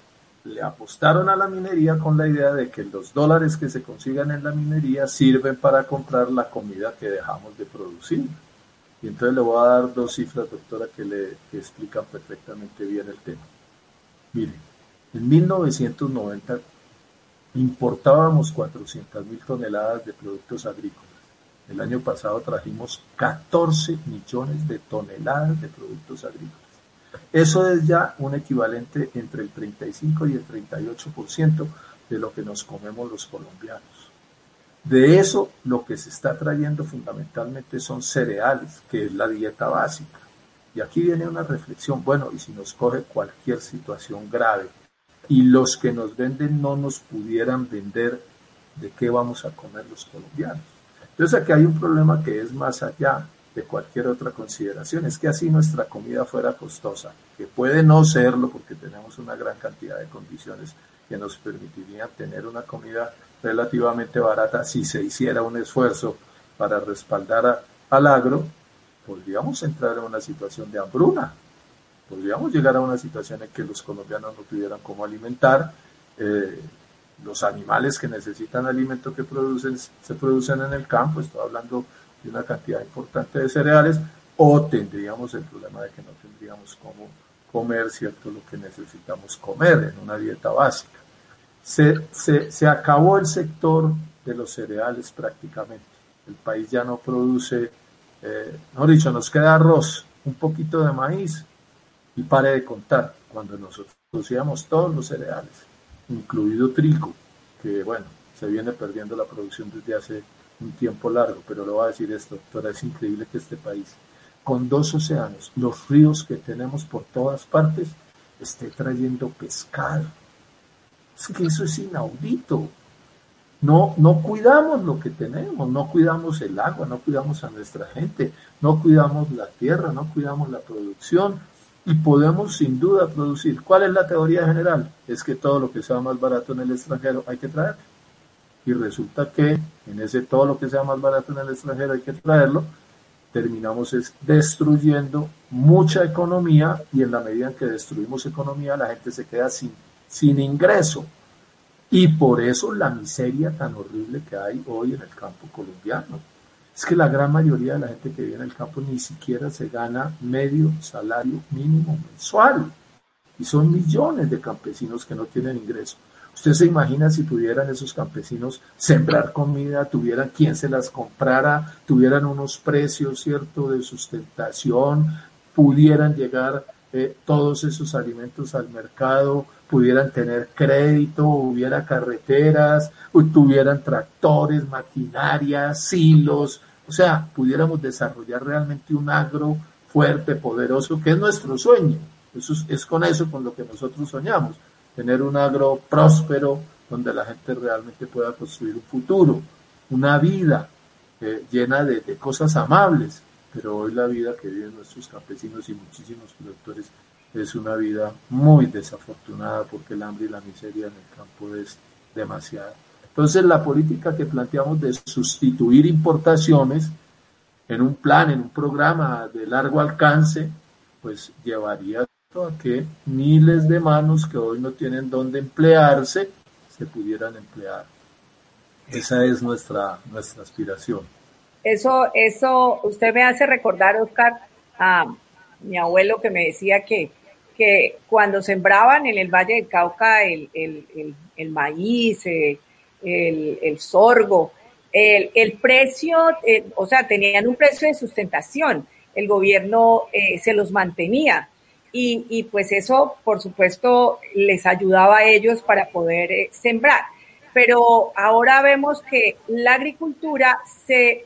[0.44, 4.32] le apostaron a la minería con la idea de que los dólares que se consigan
[4.32, 8.28] en la minería sirven para comprar la comida que dejamos de producir.
[9.02, 13.18] Y entonces le voy a dar dos cifras, doctora, que le explican perfectamente bien el
[13.18, 13.42] tema.
[14.34, 14.56] Miren,
[15.14, 16.60] en 1990
[17.56, 21.07] importábamos 400 mil toneladas de productos agrícolas.
[21.70, 26.68] El año pasado trajimos 14 millones de toneladas de productos agrícolas.
[27.34, 31.68] Eso es ya un equivalente entre el 35 y el 38%
[32.10, 33.82] de lo que nos comemos los colombianos.
[34.84, 40.20] De eso lo que se está trayendo fundamentalmente son cereales, que es la dieta básica.
[40.74, 44.70] Y aquí viene una reflexión, bueno, y si nos coge cualquier situación grave
[45.28, 48.22] y los que nos venden no nos pudieran vender,
[48.78, 50.77] ¿de qué vamos a comer los colombianos?
[51.18, 53.26] Entonces aquí hay un problema que es más allá
[53.56, 55.08] de cualquier otra consideración.
[55.08, 59.58] Es que así nuestra comida fuera costosa, que puede no serlo porque tenemos una gran
[59.58, 60.76] cantidad de condiciones
[61.10, 66.18] que nos permitirían tener una comida relativamente barata si se hiciera un esfuerzo
[66.56, 68.46] para respaldar al agro,
[69.06, 71.34] podríamos entrar en una situación de hambruna.
[72.08, 75.72] Podríamos llegar a una situación en que los colombianos no tuvieran cómo alimentar.
[76.18, 76.62] Eh,
[77.24, 81.86] los animales que necesitan alimento que producen, se producen en el campo, estoy hablando
[82.24, 84.00] de una cantidad importante de cereales,
[84.38, 87.08] o tendríamos el problema de que no tendríamos cómo
[87.52, 91.00] comer, ¿cierto?, lo que necesitamos comer en una dieta básica.
[91.64, 93.92] Se, se, se acabó el sector
[94.26, 95.86] de los cereales prácticamente.
[96.28, 97.72] El país ya no produce,
[98.22, 101.44] eh, dicho, nos queda arroz, un poquito de maíz
[102.16, 103.16] y pare de contar.
[103.32, 105.52] Cuando nosotros producíamos todos los cereales,
[106.10, 107.14] incluido trigo,
[107.62, 108.06] que bueno,
[108.40, 110.24] se viene perdiendo la producción desde hace
[110.60, 113.96] un tiempo largo, pero lo voy a decir esto, doctora, es increíble que este país,
[114.44, 117.90] con dos océanos, los ríos que tenemos por todas partes,
[118.40, 120.06] esté trayendo pescado.
[121.18, 122.70] Es que eso es inaudito.
[123.62, 128.32] No, no cuidamos lo que tenemos, no cuidamos el agua, no cuidamos a nuestra gente,
[128.62, 131.40] no cuidamos la tierra, no cuidamos la producción
[131.88, 133.62] y podemos sin duda producir.
[133.62, 134.92] ¿Cuál es la teoría general?
[135.08, 137.76] Es que todo lo que sea más barato en el extranjero hay que traer
[138.66, 142.02] y resulta que en ese todo lo que sea más barato en el extranjero hay
[142.02, 142.66] que traerlo,
[143.32, 149.10] terminamos es destruyendo mucha economía y en la medida en que destruimos economía la gente
[149.10, 149.72] se queda sin,
[150.10, 151.06] sin ingreso.
[151.90, 156.20] Y por eso la miseria tan horrible que hay hoy en el campo colombiano.
[156.78, 159.50] Es que la gran mayoría de la gente que vive en el campo ni siquiera
[159.50, 162.72] se gana medio salario mínimo mensual.
[163.40, 165.98] Y son millones de campesinos que no tienen ingreso.
[166.36, 172.26] Usted se imagina si pudieran esos campesinos sembrar comida, tuvieran quien se las comprara, tuvieran
[172.26, 175.18] unos precios, ¿cierto?, de sustentación,
[175.56, 176.64] pudieran llegar
[176.94, 182.92] eh, todos esos alimentos al mercado, pudieran tener crédito, hubiera carreteras,
[183.34, 189.58] tuvieran tractores, maquinarias, silos, o sea, pudiéramos desarrollar realmente un agro
[189.90, 191.98] fuerte, poderoso, que es nuestro sueño.
[192.36, 194.56] Eso es, con eso con lo que nosotros soñamos,
[194.96, 199.42] tener un agro próspero donde la gente realmente pueda construir un futuro,
[199.90, 200.70] una vida
[201.20, 203.22] eh, llena de, de cosas amables,
[203.54, 206.86] pero hoy la vida que viven nuestros campesinos y muchísimos productores
[207.34, 211.78] es una vida muy desafortunada porque el hambre y la miseria en el campo es
[212.16, 212.74] demasiada.
[213.08, 216.90] Entonces la política que planteamos de sustituir importaciones
[217.68, 220.50] en un plan, en un programa de largo alcance,
[221.02, 222.08] pues llevaría a
[222.62, 226.30] que miles de manos que hoy no tienen dónde emplearse
[226.78, 227.86] se pudieran emplear.
[228.90, 231.02] Esa es nuestra, nuestra aspiración.
[231.64, 234.34] Eso, eso, usted me hace recordar, Oscar,
[234.78, 235.06] a
[235.62, 237.12] mi abuelo que me decía que
[237.58, 240.50] que cuando sembraban en el Valle del Cauca el,
[241.50, 242.60] maíz, eh,
[243.04, 244.54] el, sorgo,
[244.94, 250.72] el, precio, eh, o sea, tenían un precio de sustentación, el gobierno eh, se los
[250.72, 251.50] mantenía
[251.92, 257.02] y, y, pues eso, por supuesto, les ayudaba a ellos para poder sembrar.
[257.54, 261.26] Pero ahora vemos que la agricultura se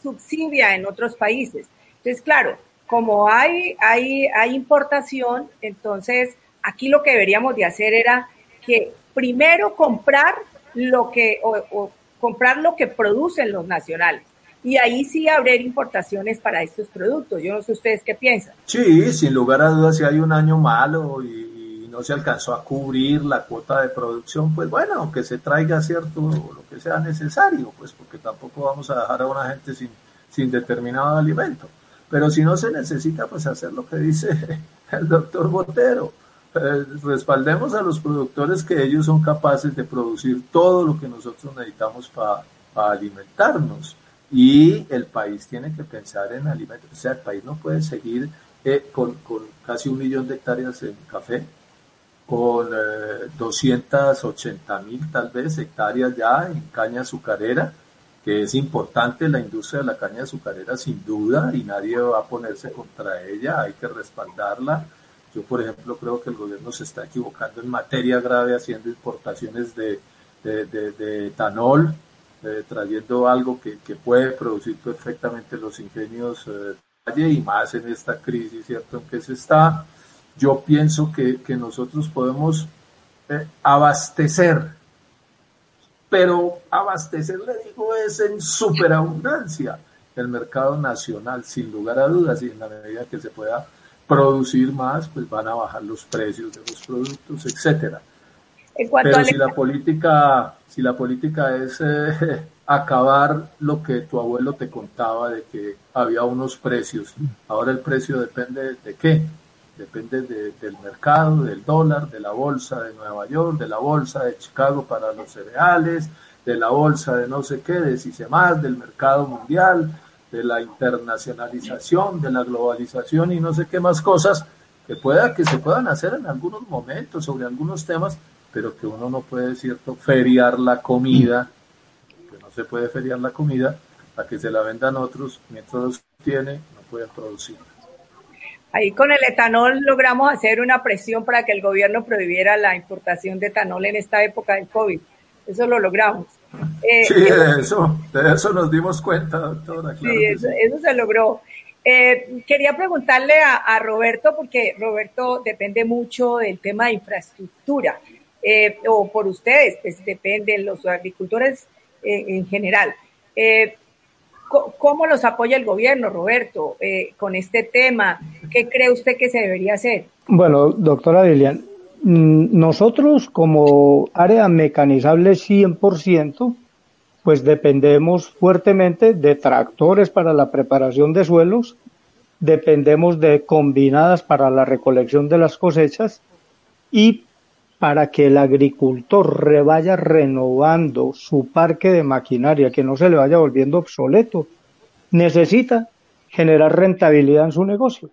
[0.00, 1.66] subsidia en otros países.
[1.96, 2.56] Entonces, claro,
[2.86, 8.28] como hay, hay, hay importación, entonces aquí lo que deberíamos de hacer era
[8.64, 10.34] que primero comprar
[10.74, 14.22] lo que, o, comprar lo que producen los nacionales.
[14.62, 17.42] Y ahí sí abrir importaciones para estos productos.
[17.42, 18.54] Yo no sé ustedes qué piensan.
[18.64, 21.50] Sí, sin lugar a dudas, si hay un año malo y,
[21.90, 26.22] no se alcanzó a cubrir la cuota de producción, pues bueno, que se traiga cierto
[26.22, 29.90] lo que sea necesario, pues porque tampoco vamos a dejar a una gente sin,
[30.28, 31.68] sin determinado alimento.
[32.14, 34.28] Pero si no se necesita, pues hacer lo que dice
[34.92, 36.12] el doctor Botero.
[36.54, 41.52] Eh, respaldemos a los productores que ellos son capaces de producir todo lo que nosotros
[41.56, 42.44] necesitamos para
[42.76, 43.96] alimentarnos.
[44.30, 46.88] Y el país tiene que pensar en alimentos.
[46.92, 48.30] O sea, el país no puede seguir
[48.64, 49.16] eh, con,
[49.66, 51.44] casi un millón de hectáreas en café,
[52.28, 52.68] con
[53.36, 57.72] 280 eh, mil tal vez hectáreas ya en caña azucarera
[58.24, 62.24] que es importante la industria de la caña azucarera sin duda y nadie va a
[62.26, 64.86] ponerse contra ella, hay que respaldarla.
[65.34, 69.74] Yo, por ejemplo, creo que el gobierno se está equivocando en materia grave haciendo importaciones
[69.74, 70.00] de,
[70.42, 71.94] de, etanol,
[72.42, 76.76] eh, trayendo algo que, que, puede producir perfectamente los ingenios eh,
[77.16, 79.84] y más en esta crisis, ¿cierto?, en que se está.
[80.36, 82.66] Yo pienso que, que nosotros podemos
[83.28, 84.70] eh, abastecer
[86.08, 89.78] pero abastecer, le digo, es en superabundancia
[90.16, 93.66] el mercado nacional, sin lugar a dudas, y en la medida que se pueda
[94.06, 98.00] producir más, pues van a bajar los precios de los productos, etcétera.
[99.02, 104.68] Pero si la política, si la política es eh, acabar lo que tu abuelo te
[104.68, 107.14] contaba de que había unos precios,
[107.48, 109.22] ahora el precio depende de qué,
[109.76, 114.38] depende del mercado, del dólar, de la bolsa de Nueva York, de la bolsa de
[114.38, 116.08] Chicago para los cereales,
[116.44, 119.90] de la bolsa de no sé qué, de más, del mercado mundial,
[120.30, 124.44] de la internacionalización, de la globalización y no sé qué más cosas
[124.86, 128.18] que pueda que se puedan hacer en algunos momentos sobre algunos temas,
[128.52, 131.48] pero que uno no puede, cierto, feriar la comida,
[132.30, 133.76] que no se puede feriar la comida
[134.14, 137.56] para que se la vendan otros, mientras los tiene, no pueden producir.
[138.74, 143.38] Ahí con el etanol logramos hacer una presión para que el gobierno prohibiera la importación
[143.38, 144.98] de etanol en esta época del COVID.
[145.46, 146.26] Eso lo logramos.
[146.82, 149.96] Eh, sí, de eso, de eso nos dimos cuenta, doctora.
[149.96, 150.48] sí, eso,
[150.82, 151.40] se logró.
[151.84, 158.00] Eh, quería preguntarle a, Roberto, porque Roberto depende mucho del tema de infraestructura,
[158.42, 161.68] eh, o por ustedes, pues dependen los agricultores
[162.02, 162.92] en general.
[164.48, 168.20] ¿Cómo los apoya el gobierno, Roberto, eh, con este tema?
[168.50, 170.04] ¿Qué cree usted que se debería hacer?
[170.28, 171.64] Bueno, doctora Dilian,
[172.02, 176.54] mm, nosotros como área mecanizable 100%,
[177.22, 181.76] pues dependemos fuertemente de tractores para la preparación de suelos,
[182.38, 186.20] dependemos de combinadas para la recolección de las cosechas
[186.92, 187.24] y
[187.78, 193.38] para que el agricultor vaya renovando su parque de maquinaria, que no se le vaya
[193.38, 194.46] volviendo obsoleto,
[195.10, 195.88] necesita
[196.28, 198.10] generar rentabilidad en su negocio.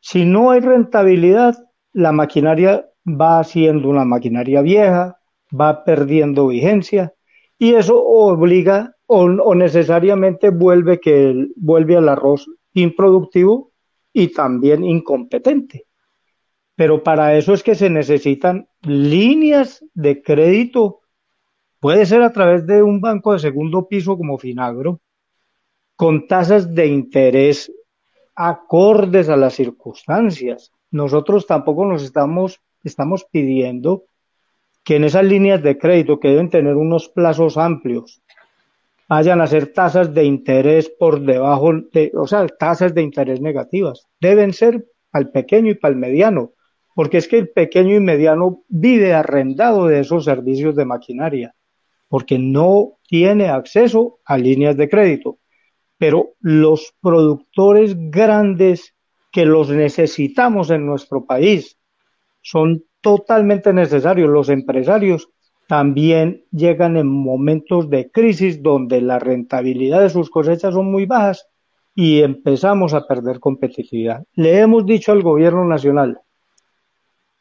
[0.00, 1.56] Si no hay rentabilidad,
[1.92, 5.18] la maquinaria va siendo una maquinaria vieja,
[5.58, 7.14] va perdiendo vigencia
[7.58, 13.72] y eso obliga o, necesariamente vuelve que vuelve al arroz improductivo
[14.12, 15.85] y también incompetente.
[16.76, 21.00] Pero para eso es que se necesitan líneas de crédito.
[21.80, 25.00] Puede ser a través de un banco de segundo piso como Finagro,
[25.96, 27.72] con tasas de interés
[28.34, 30.70] acordes a las circunstancias.
[30.90, 34.04] Nosotros tampoco nos estamos, estamos pidiendo
[34.84, 38.22] que en esas líneas de crédito que deben tener unos plazos amplios
[39.08, 44.06] vayan a ser tasas de interés por debajo de, o sea, tasas de interés negativas.
[44.20, 46.52] Deben ser al pequeño y para el mediano,
[46.96, 51.54] porque es que el pequeño y mediano vive arrendado de esos servicios de maquinaria,
[52.08, 55.36] porque no tiene acceso a líneas de crédito.
[55.98, 58.94] Pero los productores grandes
[59.30, 61.76] que los necesitamos en nuestro país
[62.40, 64.30] son totalmente necesarios.
[64.30, 65.28] Los empresarios
[65.68, 71.46] también llegan en momentos de crisis donde la rentabilidad de sus cosechas son muy bajas
[71.94, 74.24] y empezamos a perder competitividad.
[74.34, 76.20] Le hemos dicho al gobierno nacional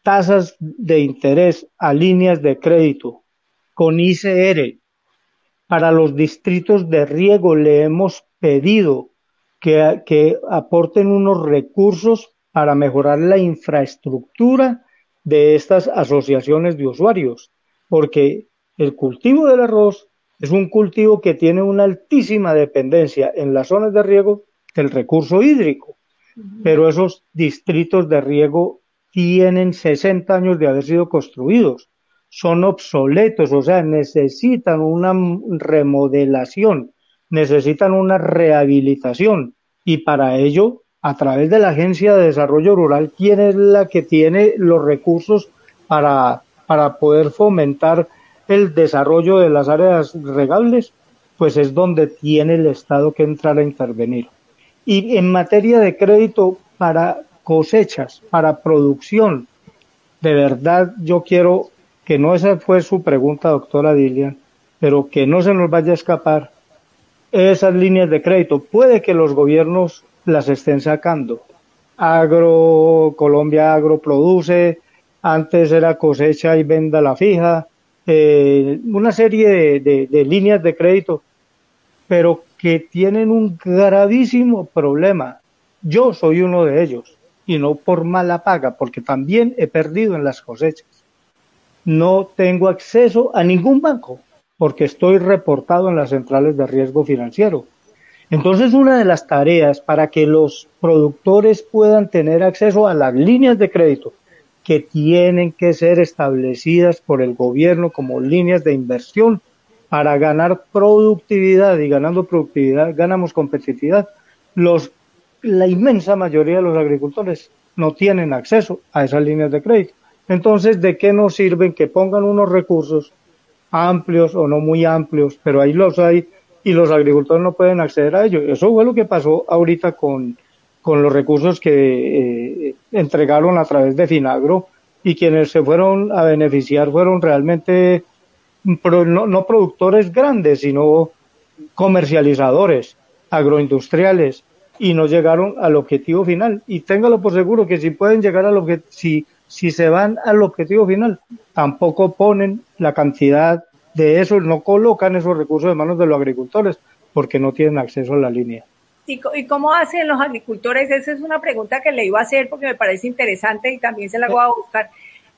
[0.06, 3.24] tasas de interés a líneas de crédito
[3.74, 4.78] con ICR
[5.66, 9.10] para los distritos de riego le hemos pedido
[9.60, 14.86] que, que aporten unos recursos para mejorar la infraestructura
[15.24, 17.51] de estas asociaciones de usuarios
[17.89, 18.47] porque
[18.78, 20.08] el cultivo del arroz
[20.39, 24.43] es un cultivo que tiene una altísima dependencia en las zonas de riego
[24.76, 25.97] del recurso hídrico,
[26.62, 28.82] pero esos distritos de riego
[29.16, 31.89] tienen 60 años de haber sido construidos,
[32.28, 35.13] son obsoletos, o sea, necesitan una
[35.57, 36.91] remodelación,
[37.30, 39.55] necesitan una rehabilitación.
[39.86, 44.01] Y para ello, a través de la Agencia de Desarrollo Rural, ¿quién es la que
[44.01, 45.47] tiene los recursos
[45.88, 48.07] para para poder fomentar
[48.47, 50.91] el desarrollo de las áreas regables,
[51.38, 54.28] pues es donde tiene el Estado que entrar a intervenir.
[54.86, 59.48] Y en materia de crédito para cosechas, para producción,
[60.20, 61.70] de verdad yo quiero
[62.04, 64.38] que no esa fue su pregunta, doctora Dilian,
[64.80, 66.52] pero que no se nos vaya a escapar
[67.32, 68.60] esas líneas de crédito.
[68.60, 71.43] Puede que los gobiernos las estén sacando.
[71.98, 74.80] Agro, Colombia Agro produce,
[75.22, 77.68] antes era cosecha y venda la fija,
[78.06, 81.24] eh, una serie de, líneas de crédito,
[82.08, 85.39] pero que tienen un gravísimo problema.
[85.82, 90.24] Yo soy uno de ellos, y no por mala paga, porque también he perdido en
[90.24, 90.88] las cosechas.
[91.84, 94.20] No tengo acceso a ningún banco,
[94.58, 97.66] porque estoy reportado en las centrales de riesgo financiero.
[98.32, 103.60] Entonces, una de las tareas para que los productores puedan tener acceso a las líneas
[103.60, 104.14] de crédito
[104.64, 109.41] que tienen que ser establecidas por el gobierno como líneas de inversión
[109.89, 114.10] para ganar productividad y ganando productividad ganamos competitividad.
[114.56, 114.91] Los,
[115.46, 119.93] la inmensa mayoría de los agricultores no tienen acceso a esas líneas de crédito.
[120.28, 123.12] Entonces, ¿de qué nos sirven que pongan unos recursos
[123.70, 126.28] amplios o no muy amplios, pero ahí los hay
[126.64, 128.43] y los agricultores no pueden acceder a ellos?
[128.48, 130.36] Eso fue lo que pasó ahorita con,
[130.82, 134.68] con los recursos que eh, entregaron a través de Finagro
[135.04, 138.04] y quienes se fueron a beneficiar fueron realmente
[138.64, 141.12] no, productores grandes, sino
[141.76, 142.98] comercializadores,
[143.30, 144.43] agroindustriales,
[144.80, 146.62] y no llegaron al objetivo final.
[146.68, 150.42] Y téngalo por seguro que si pueden llegar al objetivo, si, si se van al
[150.44, 151.20] objetivo final,
[151.54, 153.64] tampoco ponen la cantidad
[153.94, 156.78] de eso, no colocan esos recursos en manos de los agricultores,
[157.14, 158.66] porque no tienen acceso a la línea.
[159.08, 160.90] ¿Y, cómo hacen los agricultores?
[160.90, 164.10] Esa es una pregunta que le iba a hacer porque me parece interesante y también
[164.10, 164.90] se la voy a buscar.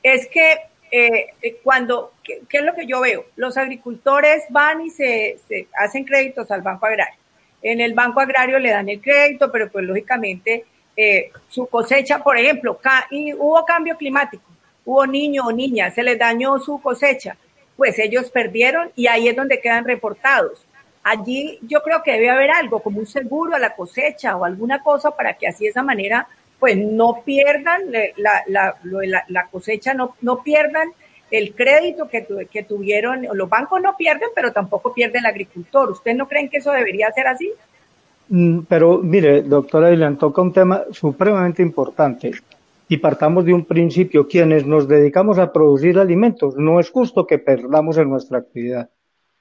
[0.01, 0.53] Es que
[0.89, 3.25] eh, eh, cuando, ¿qué, es lo que yo veo?
[3.35, 5.37] Los agricultores van y se,
[5.77, 7.19] hacen créditos al Banco Agrario.
[7.61, 12.37] En el Banco Agrario le dan el crédito, pero pues lógicamente eh, su cosecha, por
[12.37, 12.79] ejemplo,
[13.11, 14.43] y hubo cambio climático,
[14.85, 17.37] hubo niño o niña, se les dañó su cosecha,
[17.75, 20.65] pues ellos perdieron y ahí es donde quedan reportados.
[21.03, 24.81] Allí yo creo que debe haber algo como un seguro a la cosecha o alguna
[24.81, 26.27] cosa para que así de esa manera
[26.59, 27.83] pues no pierdan
[28.17, 28.75] la, la,
[29.27, 30.89] la, cosecha, no, no pierdan
[31.31, 35.91] el crédito que, que tuvieron, los bancos no pierden, pero tampoco pierde el agricultor.
[35.91, 37.51] ¿Ustedes no creen que eso debería ser así?
[38.29, 42.31] Mm, pero mire, doctora Dylan, toca un tema supremamente importante
[42.89, 44.27] y partamos de un principio.
[44.27, 48.89] Quienes nos dedicamos a producir alimentos, no es justo que perdamos en nuestra actividad.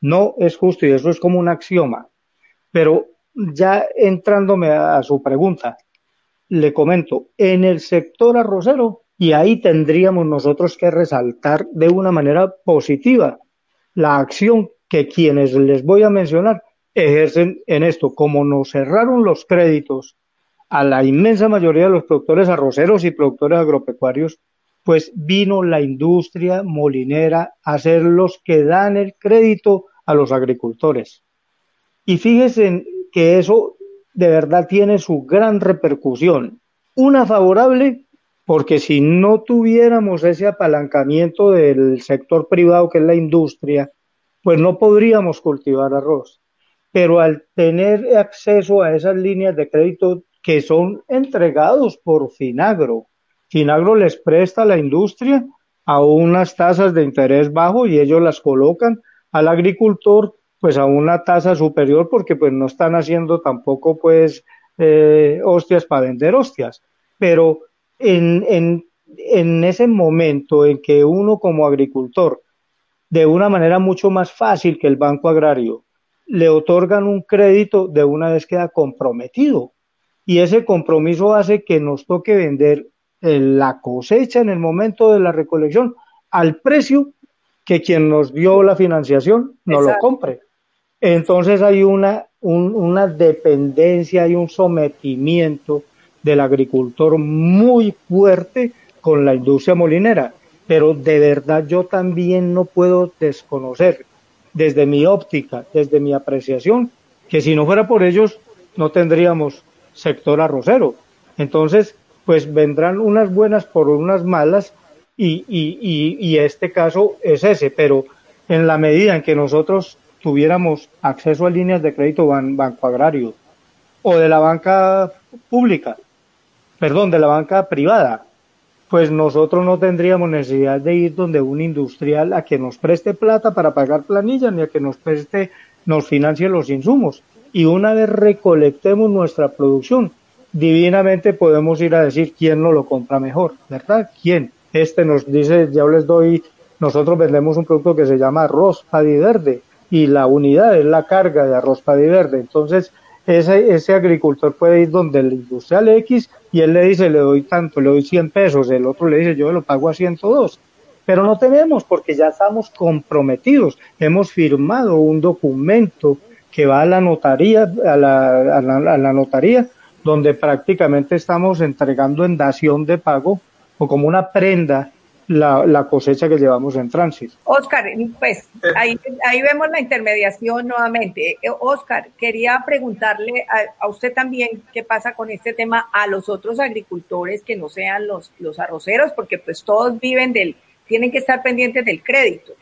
[0.01, 2.09] No es justo y eso es como un axioma.
[2.71, 5.77] Pero ya entrándome a, su pregunta,
[6.49, 12.55] le comento, en el sector arrocero Y ahí tendríamos nosotros que resaltar de una manera
[12.65, 13.39] positiva
[13.95, 16.63] la acción que quienes les voy a mencionar
[16.95, 18.15] ejercen en esto.
[18.15, 20.17] Como nos cerraron los créditos
[20.69, 24.39] a la inmensa mayoría de los productores arroceros y productores agropecuarios,
[24.83, 31.25] pues vino la industria molinera a ser los que dan el crédito a los agricultores.
[32.05, 33.77] Y fíjense que eso
[34.15, 36.61] de verdad tiene su gran repercusión.
[36.95, 38.06] Una favorable,
[38.47, 43.91] porque si no tuviéramos ese apalancamiento del sector privado, que es la industria,
[44.43, 46.41] pues no podríamos cultivar arroz.
[46.93, 53.09] Pero al tener acceso a esas líneas de crédito que son entregados por Finagro,
[53.49, 55.45] Finagro les presta a la industria
[55.85, 59.01] a unas tasas de interés bajo y ellos las colocan
[59.33, 64.45] al agricultor pues a una tasa superior porque pues no están haciendo tampoco pues
[64.79, 66.81] eh, hostias para vender hostias.
[67.19, 67.61] Pero
[67.99, 68.87] en, en,
[69.17, 72.43] en ese momento en que uno como agricultor
[73.09, 75.85] de una manera mucho más fácil que el banco agrario.
[76.27, 79.73] Le otorgan un crédito de una vez queda comprometido.
[80.25, 82.89] Y ese compromiso hace que nos toque vender
[83.21, 85.95] eh, la cosecha en el momento de la recolección
[86.31, 87.13] al precio
[87.65, 90.41] que quien nos dio la financiación no lo compre.
[91.01, 95.85] Entonces hay una, una dependencia y un sometimiento
[96.27, 100.35] del agricultor muy fuerte con la industria molinera
[100.67, 104.05] pero de verdad yo también no puedo desconocer
[104.53, 106.91] desde mi óptica, desde mi apreciación,
[107.29, 108.39] que si no fuera por ellos
[108.77, 109.63] no tendríamos
[109.95, 110.95] sector arrocero.
[111.39, 114.73] Entonces, pues vendrán unas buenas por unas malas
[115.17, 118.05] y, y, y, y este caso es ese, pero
[118.49, 123.35] en la medida en que nosotros tuviéramos acceso a líneas de crédito banco agrario
[124.03, 125.13] o de la banca
[125.49, 125.97] pública,
[126.79, 128.25] perdón, de la banca privada,
[128.89, 133.53] pues nosotros no tendríamos necesidad de ir donde un industrial a que nos preste plata
[133.53, 135.51] para pagar planillas ni a que nos preste,
[135.87, 137.23] nos financie los insumos.
[137.53, 140.13] Y una vez recolectemos nuestra producción,
[140.53, 144.11] divinamente podemos ir a decir quién nos lo compra mejor, ¿verdad?
[144.23, 144.53] ¿Quién?
[144.73, 146.43] Este nos dice, ya les doy,
[146.79, 151.47] nosotros vendemos un producto que se llama arroz verde y la unidad es la carga
[151.47, 152.41] de arroz verde.
[152.41, 152.93] Entonces,
[153.27, 157.43] ese, ese agricultor puede ir donde el industrial X y él le dice, le doy
[157.43, 160.61] tanto, le doy 100 pesos, el otro le dice, yo lo pago a 102.
[161.05, 166.19] Pero no tenemos porque ya estamos comprometidos, hemos firmado un documento
[166.51, 169.69] que va a la notaría, a la, a la, a la notaría,
[170.03, 173.41] donde prácticamente estamos entregando en dación de pago
[173.79, 174.91] o como una prenda
[175.29, 177.37] la, la, cosecha que llevamos en tránsito.
[177.45, 177.85] Oscar,
[178.19, 178.69] pues eh.
[178.77, 178.99] ahí,
[179.29, 181.39] ahí vemos la intermediación nuevamente.
[181.43, 186.29] Eh, Oscar, quería preguntarle a, a, usted también qué pasa con este tema a los
[186.29, 190.57] otros agricultores que no sean los, los arroceros, porque pues todos viven del,
[190.87, 192.53] tienen que estar pendientes del crédito.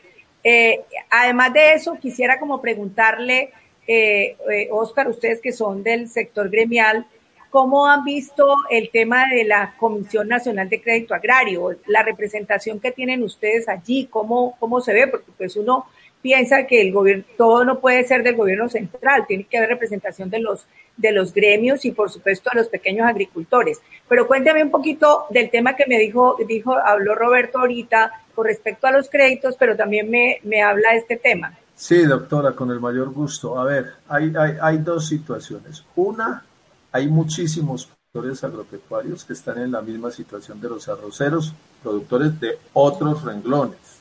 [0.43, 3.51] Eh, además de eso, quisiera como preguntarle,
[3.87, 7.07] eh, eh, Oscar, ustedes que son del sector gremial,
[7.49, 11.71] ¿Cómo han visto el tema de la Comisión Nacional de Crédito Agrario?
[11.87, 15.07] La representación que tienen ustedes allí, ¿cómo, cómo se ve?
[15.07, 15.85] Porque pues uno
[16.21, 20.29] piensa que el gobierno, todo no puede ser del gobierno central, tiene que haber representación
[20.31, 20.65] de los,
[20.97, 23.79] de los gremios y por supuesto de los pequeños agricultores.
[24.09, 28.87] Pero cuéntame un poquito del tema que me dijo, dijo, habló Roberto ahorita con respecto
[28.87, 31.55] a los créditos, pero también me, me habla de este tema.
[31.75, 33.59] Sí, doctora, con el mayor gusto.
[33.59, 35.83] A ver, hay, hay, hay dos situaciones.
[35.95, 36.43] Una,
[36.95, 42.57] hay muchísimos productores agropecuarios que están en la misma situación de los arroceros, productores de
[42.71, 43.99] otros renglones.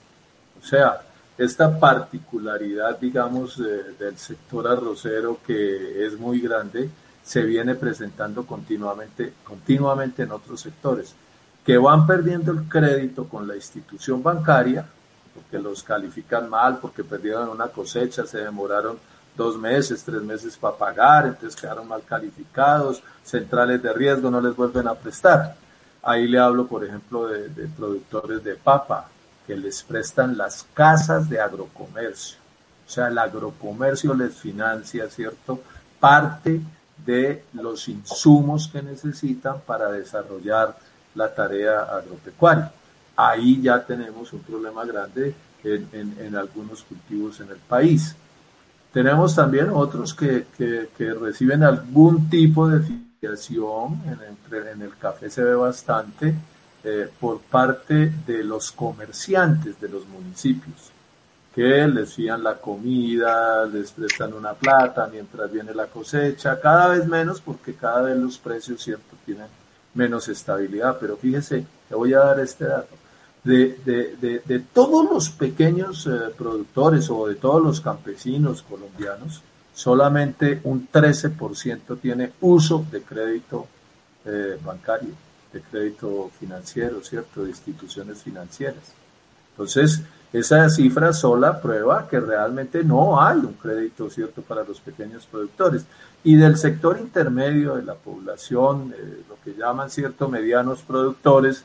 [0.62, 1.02] O sea,
[1.36, 6.88] esta particularidad, digamos, de, del sector arrocero que es muy grande,
[7.24, 11.16] se viene presentando continuamente, continuamente en otros sectores,
[11.66, 14.86] que van perdiendo el crédito con la institución bancaria,
[15.34, 18.96] porque los califican mal, porque perdieron una cosecha, se demoraron
[19.36, 24.54] dos meses, tres meses para pagar, entonces quedaron mal calificados, centrales de riesgo no les
[24.54, 25.56] vuelven a prestar.
[26.02, 29.08] Ahí le hablo, por ejemplo, de, productores de papa,
[29.46, 32.38] que les prestan las casas de agrocomercio.
[32.86, 35.60] O sea, el agrocomercio les financia, ¿cierto?
[35.98, 36.60] Parte
[37.04, 40.76] de los insumos que necesitan para desarrollar
[41.14, 42.70] la tarea agropecuaria.
[43.16, 48.14] Ahí ya tenemos un problema grande en, en algunos cultivos en el país.
[48.94, 55.56] Tenemos también otros que, que, reciben algún tipo de financiación, en el, café se ve
[55.56, 56.32] bastante,
[56.84, 60.92] eh, por parte de los comerciantes de los municipios,
[61.52, 67.04] que les fían la comida, les prestan una plata mientras viene la cosecha, cada vez
[67.08, 69.48] menos porque cada vez los precios, ¿cierto?, tienen
[69.94, 70.98] menos estabilidad.
[71.00, 72.94] Pero fíjese, le voy a dar este dato.
[73.44, 79.42] De, de, de, todos los pequeños eh, productores o de todos los campesinos colombianos,
[79.74, 83.66] solamente un 13% tiene uso de crédito
[84.24, 85.10] eh, bancario,
[85.52, 87.44] de crédito financiero, ¿cierto?
[87.44, 88.94] De instituciones financieras.
[89.50, 90.00] Entonces,
[90.32, 95.84] esa cifra sola prueba que realmente no hay un crédito, ¿cierto?, para los pequeños productores.
[96.24, 101.64] Y del sector intermedio de la población, eh, lo que llaman, ¿cierto?, medianos productores,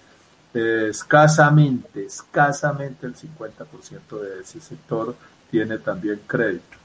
[0.53, 5.15] escasamente, escasamente el 50% de ese sector
[5.51, 6.77] tiene también crédito.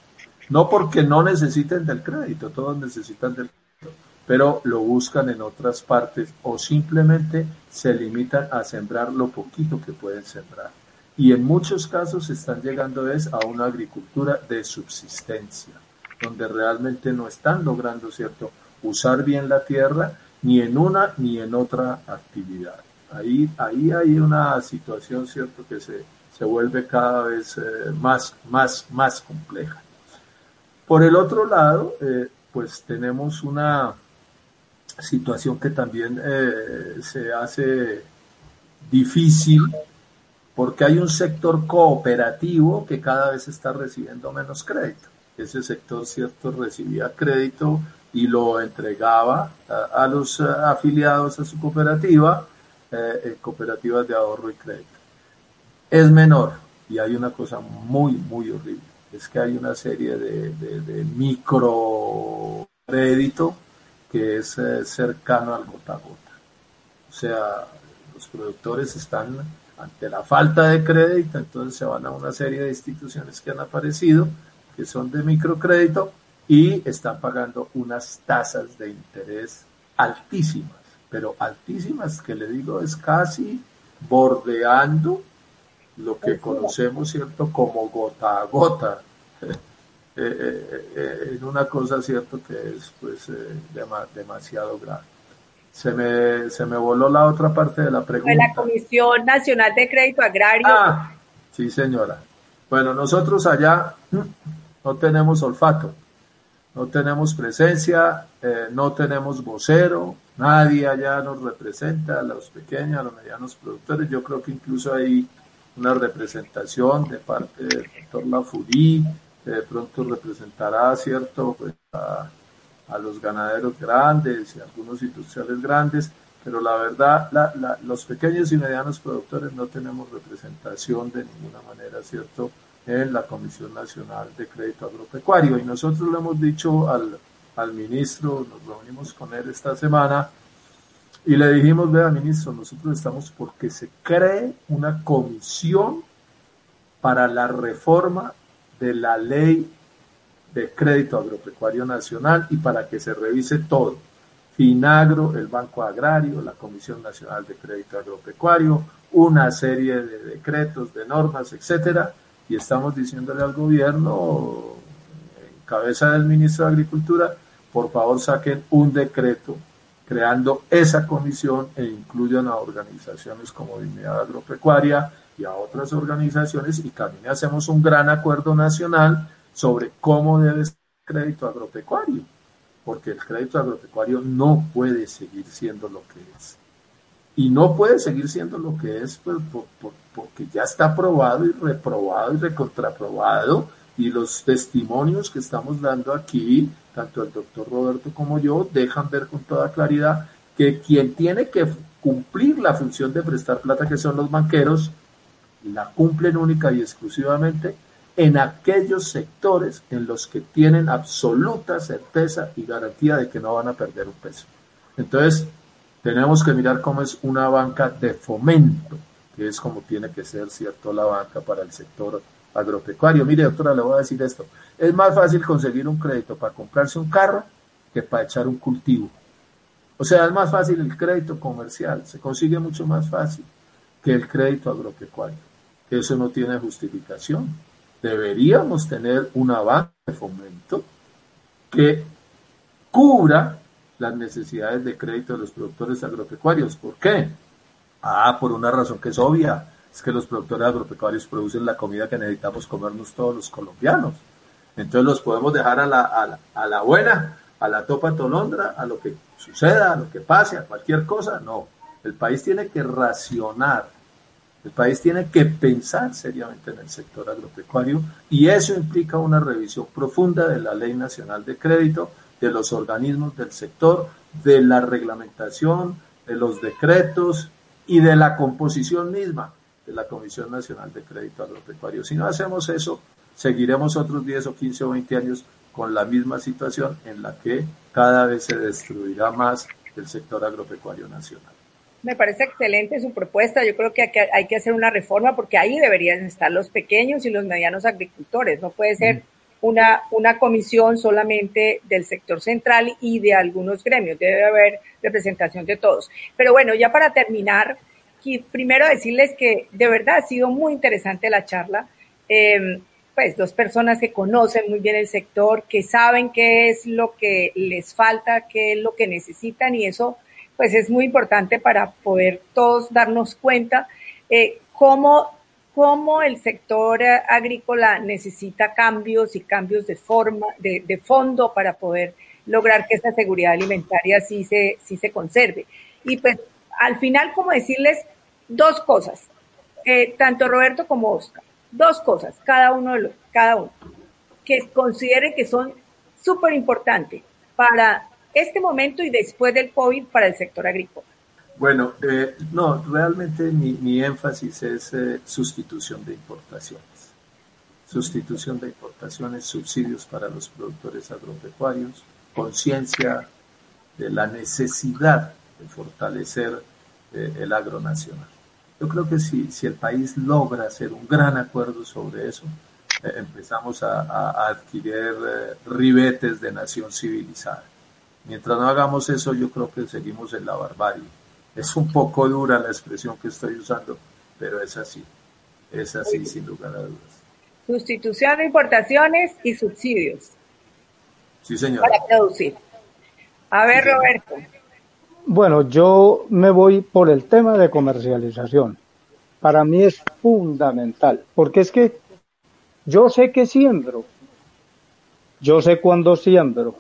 [0.50, 3.96] No porque no necesiten del crédito, todos necesitan del crédito,
[4.26, 9.92] pero lo buscan en otras partes o simplemente se limitan a sembrar lo poquito que
[9.92, 10.70] pueden sembrar.
[11.16, 15.74] Y en muchos casos están llegando es a una agricultura de subsistencia,
[16.20, 18.50] donde realmente no están logrando, ¿cierto?,
[18.82, 22.80] usar bien la tierra ni en una ni en otra actividad.
[23.11, 26.05] Ahí, ahí hay una situación, ¿cierto?, que se,
[26.36, 29.80] se vuelve cada vez eh, más, más, más compleja.
[30.86, 33.94] Por el otro lado, eh, pues tenemos una
[34.98, 38.02] situación que también eh, se hace
[38.90, 39.62] difícil
[40.55, 45.09] porque hay un sector cooperativo que cada vez está recibiendo menos crédito.
[45.36, 47.80] Ese sector, cierto, recibía crédito
[48.12, 49.50] y lo entregaba
[49.92, 52.46] a, los eh, afiliados a su cooperativa,
[53.40, 54.86] cooperativas de ahorro y crédito.
[55.90, 56.53] Es menor
[56.88, 62.66] y hay una cosa muy, muy horrible es que hay una serie de, de, microcrédito
[64.11, 66.32] que es eh, cercano al gota a gota.
[67.09, 67.66] O sea,
[68.12, 69.38] los productores están
[69.78, 73.61] ante la falta de crédito, entonces se van a una serie de instituciones que han
[73.61, 74.26] aparecido,
[74.76, 76.12] que son de microcrédito,
[76.47, 79.62] y están pagando unas tasas de interés
[79.97, 80.84] altísimas,
[81.14, 83.62] pero altísimas, que le digo, es casi
[84.08, 85.22] bordeando
[85.98, 88.98] lo que conocemos, ¿cierto?, como gota a gota,
[89.42, 89.52] eh,
[90.16, 93.30] eh, eh, en una cosa, ¿cierto?, que es pues
[94.12, 95.04] demasiado grave.
[95.70, 98.34] Se me, se me voló la otra parte de la pregunta.
[98.48, 100.66] la Comisión Nacional de Crédito Agrario.
[100.68, 101.12] Ah,
[101.52, 102.18] sí, señora.
[102.68, 105.94] Bueno, nosotros allá no tenemos olfato,
[106.74, 108.26] no tenemos presencia,
[108.72, 114.10] no tenemos vocero, nadie allá nos representa, a los pequeños, a los medianos productores.
[114.10, 115.28] Yo creo que incluso hay
[115.76, 119.04] una representación de parte del doctor Lafurí,
[119.44, 122.28] que de pronto representará, ¿cierto?, pues, a,
[122.98, 126.10] los ganaderos grandes y algunos industriales grandes,
[126.44, 132.02] pero la verdad, la, los pequeños y medianos productores no tenemos representación de ninguna manera,
[132.02, 132.50] ¿cierto?,
[132.87, 135.59] en la Comisión Nacional de Crédito Agropecuario.
[135.59, 137.18] Y nosotros le hemos dicho al,
[137.57, 140.28] al ministro, nos reunimos con él esta semana,
[141.26, 146.03] y le dijimos, vea, ministro, nosotros estamos porque se cree una comisión
[147.01, 148.32] para la reforma
[148.78, 149.70] de la ley
[150.53, 153.99] de crédito agropecuario nacional y para que se revise todo.
[154.57, 161.07] Finagro, el Banco Agrario, la Comisión Nacional de Crédito Agropecuario, una serie de decretos, de
[161.07, 162.14] normas, etcétera,
[162.49, 164.74] y estamos diciéndole al gobierno,
[165.38, 167.34] en cabeza del ministro de Agricultura,
[167.72, 169.57] por favor saquen un decreto
[170.07, 176.90] creando esa comisión e incluyan a organizaciones como Dignidad Agropecuaria y a otras organizaciones y
[176.90, 180.76] también hacemos un gran acuerdo nacional sobre cómo debe ser
[181.07, 182.22] el crédito agropecuario,
[182.84, 186.63] porque el crédito agropecuario no puede seguir siendo lo que es.
[187.37, 189.39] Y no puede seguir siendo lo que es pues,
[190.14, 196.70] porque ya está aprobado y reprobado y recontraprobado y los testimonios que estamos dando aquí,
[196.95, 201.66] tanto el doctor Roberto como yo, dejan ver con toda claridad que quien tiene que
[202.01, 204.91] cumplir la función de prestar plata, que son los banqueros,
[205.64, 207.74] la cumplen única y exclusivamente
[208.16, 213.68] en aquellos sectores en los que tienen absoluta certeza y garantía de que no van
[213.68, 214.47] a perder un peso.
[214.97, 215.47] Entonces,
[216.05, 218.98] tenemos que mirar cómo es una banca de fomento,
[219.34, 223.24] que es como tiene que ser, ¿cierto?, la banca para el sector agropecuario.
[223.24, 224.44] Mire, doctora, le voy a decir esto.
[224.76, 227.42] Es más fácil conseguir un crédito para comprarse un carro
[227.94, 229.09] que para echar un cultivo.
[229.96, 233.44] O sea, es más fácil el crédito comercial, se consigue mucho más fácil
[234.02, 235.38] que el crédito agropecuario.
[235.90, 237.48] Eso no tiene justificación.
[238.02, 240.84] Deberíamos tener una banca de fomento
[241.70, 242.05] que
[242.90, 243.59] cubra
[243.99, 246.76] las necesidades de crédito de los productores agropecuarios.
[246.76, 247.28] ¿Por qué?
[248.03, 252.09] Ah, por una razón que es obvia es que los productores agropecuarios producen la comida
[252.09, 254.14] que necesitamos comernos todos los colombianos.
[254.76, 258.99] Entonces los podemos dejar a la, a la, buena a la topa tolondra, a lo
[258.99, 261.68] que suceda, a lo que pase, a cualquier cosa, no.
[262.03, 263.88] El país tiene que racionar,
[264.64, 269.86] el país tiene que pensar seriamente en el sector agropecuario y eso implica una revisión
[269.95, 272.11] profunda de la Ley Nacional de Crédito,
[272.45, 274.09] de los organismos del sector,
[274.42, 277.51] de la reglamentación, de los decretos
[277.86, 279.53] y de la composición misma
[279.86, 282.05] de la Comisión Nacional de Crédito Agropecuario.
[282.05, 283.01] Si no hacemos eso,
[283.34, 287.64] seguiremos otros 10 o 15 o 20 años con la misma situación en la que
[287.92, 289.66] cada vez se destruirá más
[289.97, 291.53] el sector agropecuario nacional.
[292.03, 293.64] Me parece excelente su propuesta.
[293.64, 297.30] Yo creo que hay que hacer una reforma porque ahí deberían estar los pequeños y
[297.30, 298.61] los medianos agricultores.
[298.61, 299.22] No puede ser
[299.64, 304.18] una, una comisión solamente del sector central y de algunos gremios.
[304.18, 306.10] Debe haber representación de todos.
[306.36, 307.78] Pero bueno, ya para terminar,
[308.52, 311.88] primero decirles que de verdad ha sido muy interesante la charla.
[312.28, 312.78] Eh,
[313.14, 317.52] pues dos personas que conocen muy bien el sector, que saben qué es lo que
[317.54, 320.18] les falta, qué es lo que necesitan y eso
[320.56, 323.88] pues es muy importante para poder todos darnos cuenta
[324.30, 325.34] eh, cómo,
[325.74, 332.14] cómo el sector agrícola necesita cambios y cambios de forma, de, de fondo para poder
[332.46, 335.66] lograr que esta seguridad alimentaria sí se, sí se conserve.
[336.04, 336.38] Y pues
[336.78, 338.04] al final, como decirles
[338.48, 339.28] dos cosas,
[339.84, 341.42] eh, tanto Roberto como Oscar
[341.76, 343.72] dos cosas, cada uno de los, cada uno,
[344.44, 345.74] que considere que son
[346.20, 347.22] súper importantes
[347.56, 351.06] para este momento y después del COVID para el sector agrícola.
[351.57, 356.84] Bueno, eh, no, realmente mi, énfasis es eh, sustitución de importaciones.
[357.88, 362.02] Sustitución de importaciones, subsidios para los productores agropecuarios,
[362.34, 363.28] conciencia
[363.96, 366.61] de la necesidad de fortalecer
[367.12, 368.26] eh, el agro nacional.
[368.80, 372.44] Yo creo que si, si el país logra hacer un gran acuerdo sobre eso,
[373.02, 377.64] eh, empezamos a, adquirir eh, ribetes de nación civilizada.
[378.24, 381.05] Mientras no hagamos eso, yo creo que seguimos en la barbarie.
[381.57, 383.96] Es un poco dura la expresión que estoy usando,
[384.38, 385.05] pero es así.
[385.72, 387.22] Es así, sin lugar a dudas.
[387.66, 390.30] Sustitución de importaciones y subsidios.
[391.42, 391.80] Sí, señor.
[391.80, 392.55] Para producir.
[393.50, 394.34] A ver, Roberto.
[395.26, 398.76] Bueno, yo me voy por el tema de comercialización.
[399.40, 401.98] Para mí es fundamental, porque es que
[402.86, 404.05] yo sé que siembro,
[405.40, 406.74] yo sé cuándo siembro,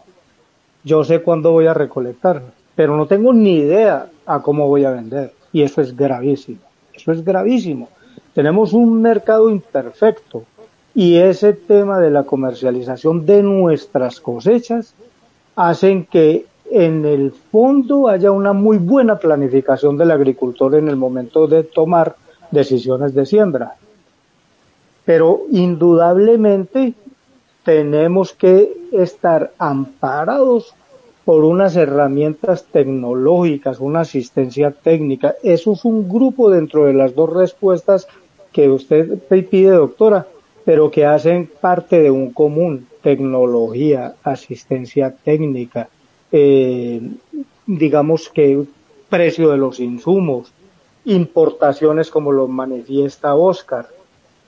[0.82, 2.42] yo sé cuándo voy a recolectar,
[2.74, 5.32] pero no tengo ni idea a cómo voy a vender.
[5.52, 6.60] Y eso es gravísimo,
[6.94, 7.88] eso es gravísimo.
[8.34, 10.44] Tenemos un mercado imperfecto
[10.94, 14.94] y ese tema de la comercialización de nuestras cosechas
[15.56, 21.46] hacen que en el fondo haya una muy buena planificación del agricultor en el momento
[21.46, 22.16] de tomar
[22.50, 23.76] decisiones de siembra.
[25.04, 26.94] Pero indudablemente
[27.64, 30.74] tenemos que estar amparados
[31.24, 35.34] por unas herramientas tecnológicas, una asistencia técnica.
[35.42, 38.06] Eso es un grupo dentro de las dos respuestas
[38.52, 39.18] que usted
[39.50, 40.26] pide, doctora,
[40.64, 45.88] pero que hacen parte de un común, tecnología, asistencia técnica,
[46.30, 47.00] eh,
[47.66, 48.64] digamos que
[49.08, 50.52] precio de los insumos,
[51.04, 53.88] importaciones como lo manifiesta Oscar,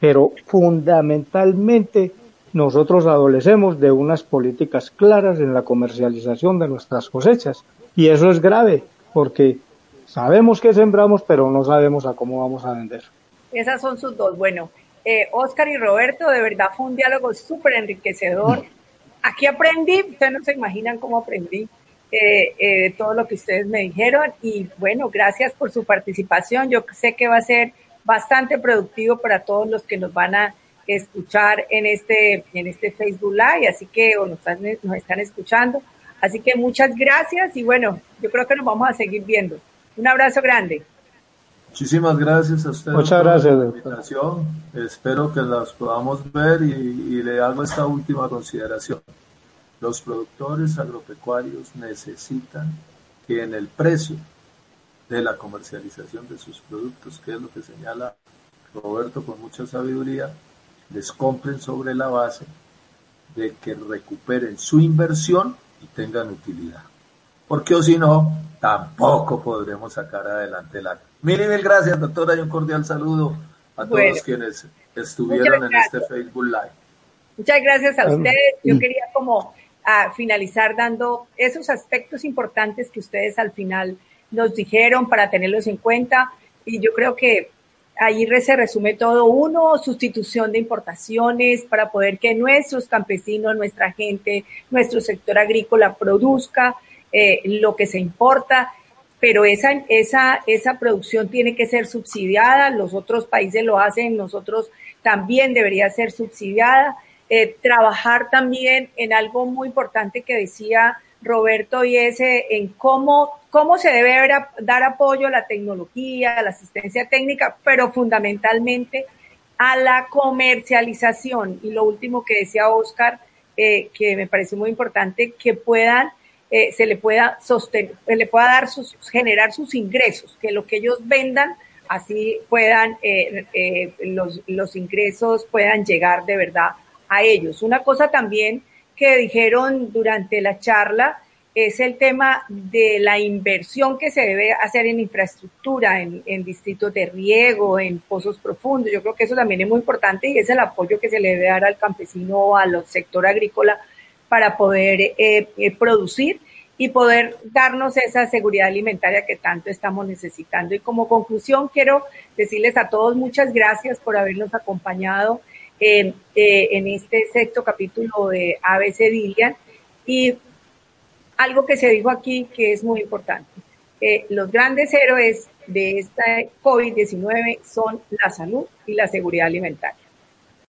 [0.00, 2.12] pero fundamentalmente
[2.52, 8.40] nosotros adolecemos de unas políticas claras en la comercialización de nuestras cosechas y eso es
[8.40, 8.82] grave
[9.12, 9.58] porque
[10.06, 13.02] sabemos que sembramos pero no sabemos a cómo vamos a vender.
[13.52, 14.36] Esas son sus dos.
[14.36, 14.70] Bueno,
[15.04, 18.64] eh, Oscar y Roberto, de verdad fue un diálogo súper enriquecedor.
[19.22, 21.68] Aquí aprendí, ustedes no se imaginan cómo aprendí
[22.12, 26.70] eh, eh, todo lo que ustedes me dijeron y bueno, gracias por su participación.
[26.70, 27.72] Yo sé que va a ser
[28.04, 30.54] bastante productivo para todos los que nos van a
[30.86, 35.82] escuchar en este, en este Facebook Live, así que o nos, están, nos están escuchando.
[36.20, 39.58] Así que muchas gracias y bueno, yo creo que nos vamos a seguir viendo.
[39.96, 40.82] Un abrazo grande.
[41.70, 44.46] Muchísimas gracias a ustedes Muchas gracias, por la invitación.
[44.74, 49.02] Espero que las podamos ver y, y le hago esta última consideración.
[49.80, 52.72] Los productores agropecuarios necesitan
[53.26, 54.16] que en el precio
[55.08, 58.16] de la comercialización de sus productos, que es lo que señala
[58.74, 60.32] Roberto con mucha sabiduría,
[60.90, 62.44] les compren sobre la base
[63.34, 66.82] de que recuperen su inversión y tengan utilidad.
[67.46, 71.00] Porque o si no, tampoco podremos sacar adelante el año.
[71.22, 73.36] Mil y mil gracias, doctora, y un cordial saludo
[73.76, 76.72] a todos quienes estuvieron en este Facebook Live.
[77.36, 78.54] Muchas gracias a ustedes.
[78.64, 83.96] Yo quería como a finalizar dando esos aspectos importantes que ustedes al final
[84.30, 86.32] nos dijeron para tenerlos en cuenta.
[86.64, 87.50] Y yo creo que
[87.98, 89.24] ahí se resume todo.
[89.24, 96.76] Uno, sustitución de importaciones para poder que nuestros campesinos, nuestra gente, nuestro sector agrícola produzca
[97.12, 98.72] eh, lo que se importa,
[99.20, 104.70] pero esa, esa, esa producción tiene que ser subsidiada, los otros países lo hacen, nosotros
[105.02, 106.96] también debería ser subsidiada.
[107.28, 113.78] Eh, trabajar también en algo muy importante que decía Roberto, y ese en cómo, cómo
[113.78, 114.28] se debe
[114.60, 119.06] dar apoyo a la tecnología, a la asistencia técnica, pero fundamentalmente
[119.56, 121.58] a la comercialización.
[121.62, 123.18] Y lo último que decía Oscar,
[123.56, 126.10] eh, que me parece muy importante, que puedan,
[126.50, 130.66] eh, se le pueda sostener, se le pueda dar sus, generar sus ingresos, que lo
[130.66, 131.56] que ellos vendan,
[131.88, 136.72] así puedan, eh, los, los ingresos puedan llegar de verdad
[137.08, 137.62] a ellos.
[137.62, 138.62] Una cosa también
[138.94, 141.22] que dijeron durante la charla
[141.56, 147.06] es el tema de la inversión que se debe hacer en infraestructura, en, distritos de
[147.06, 148.92] riego, en pozos profundos.
[148.92, 151.30] Yo creo que eso también es muy importante y es el apoyo que se le
[151.30, 153.80] debe dar al campesino o al sector agrícola
[154.28, 156.40] para poder eh, eh, producir
[156.76, 160.74] y poder darnos esa seguridad alimentaria que tanto estamos necesitando.
[160.74, 162.04] Y como conclusión, quiero
[162.36, 165.40] decirles a todos muchas gracias por habernos acompañado
[165.80, 169.56] eh, en este sexto capítulo de ABC Dilian.
[170.04, 170.36] Y
[171.36, 173.50] algo que se dijo aquí que es muy importante.
[174.00, 176.24] Eh, los grandes héroes de esta
[176.62, 180.05] COVID-19 son la salud y la seguridad alimentaria.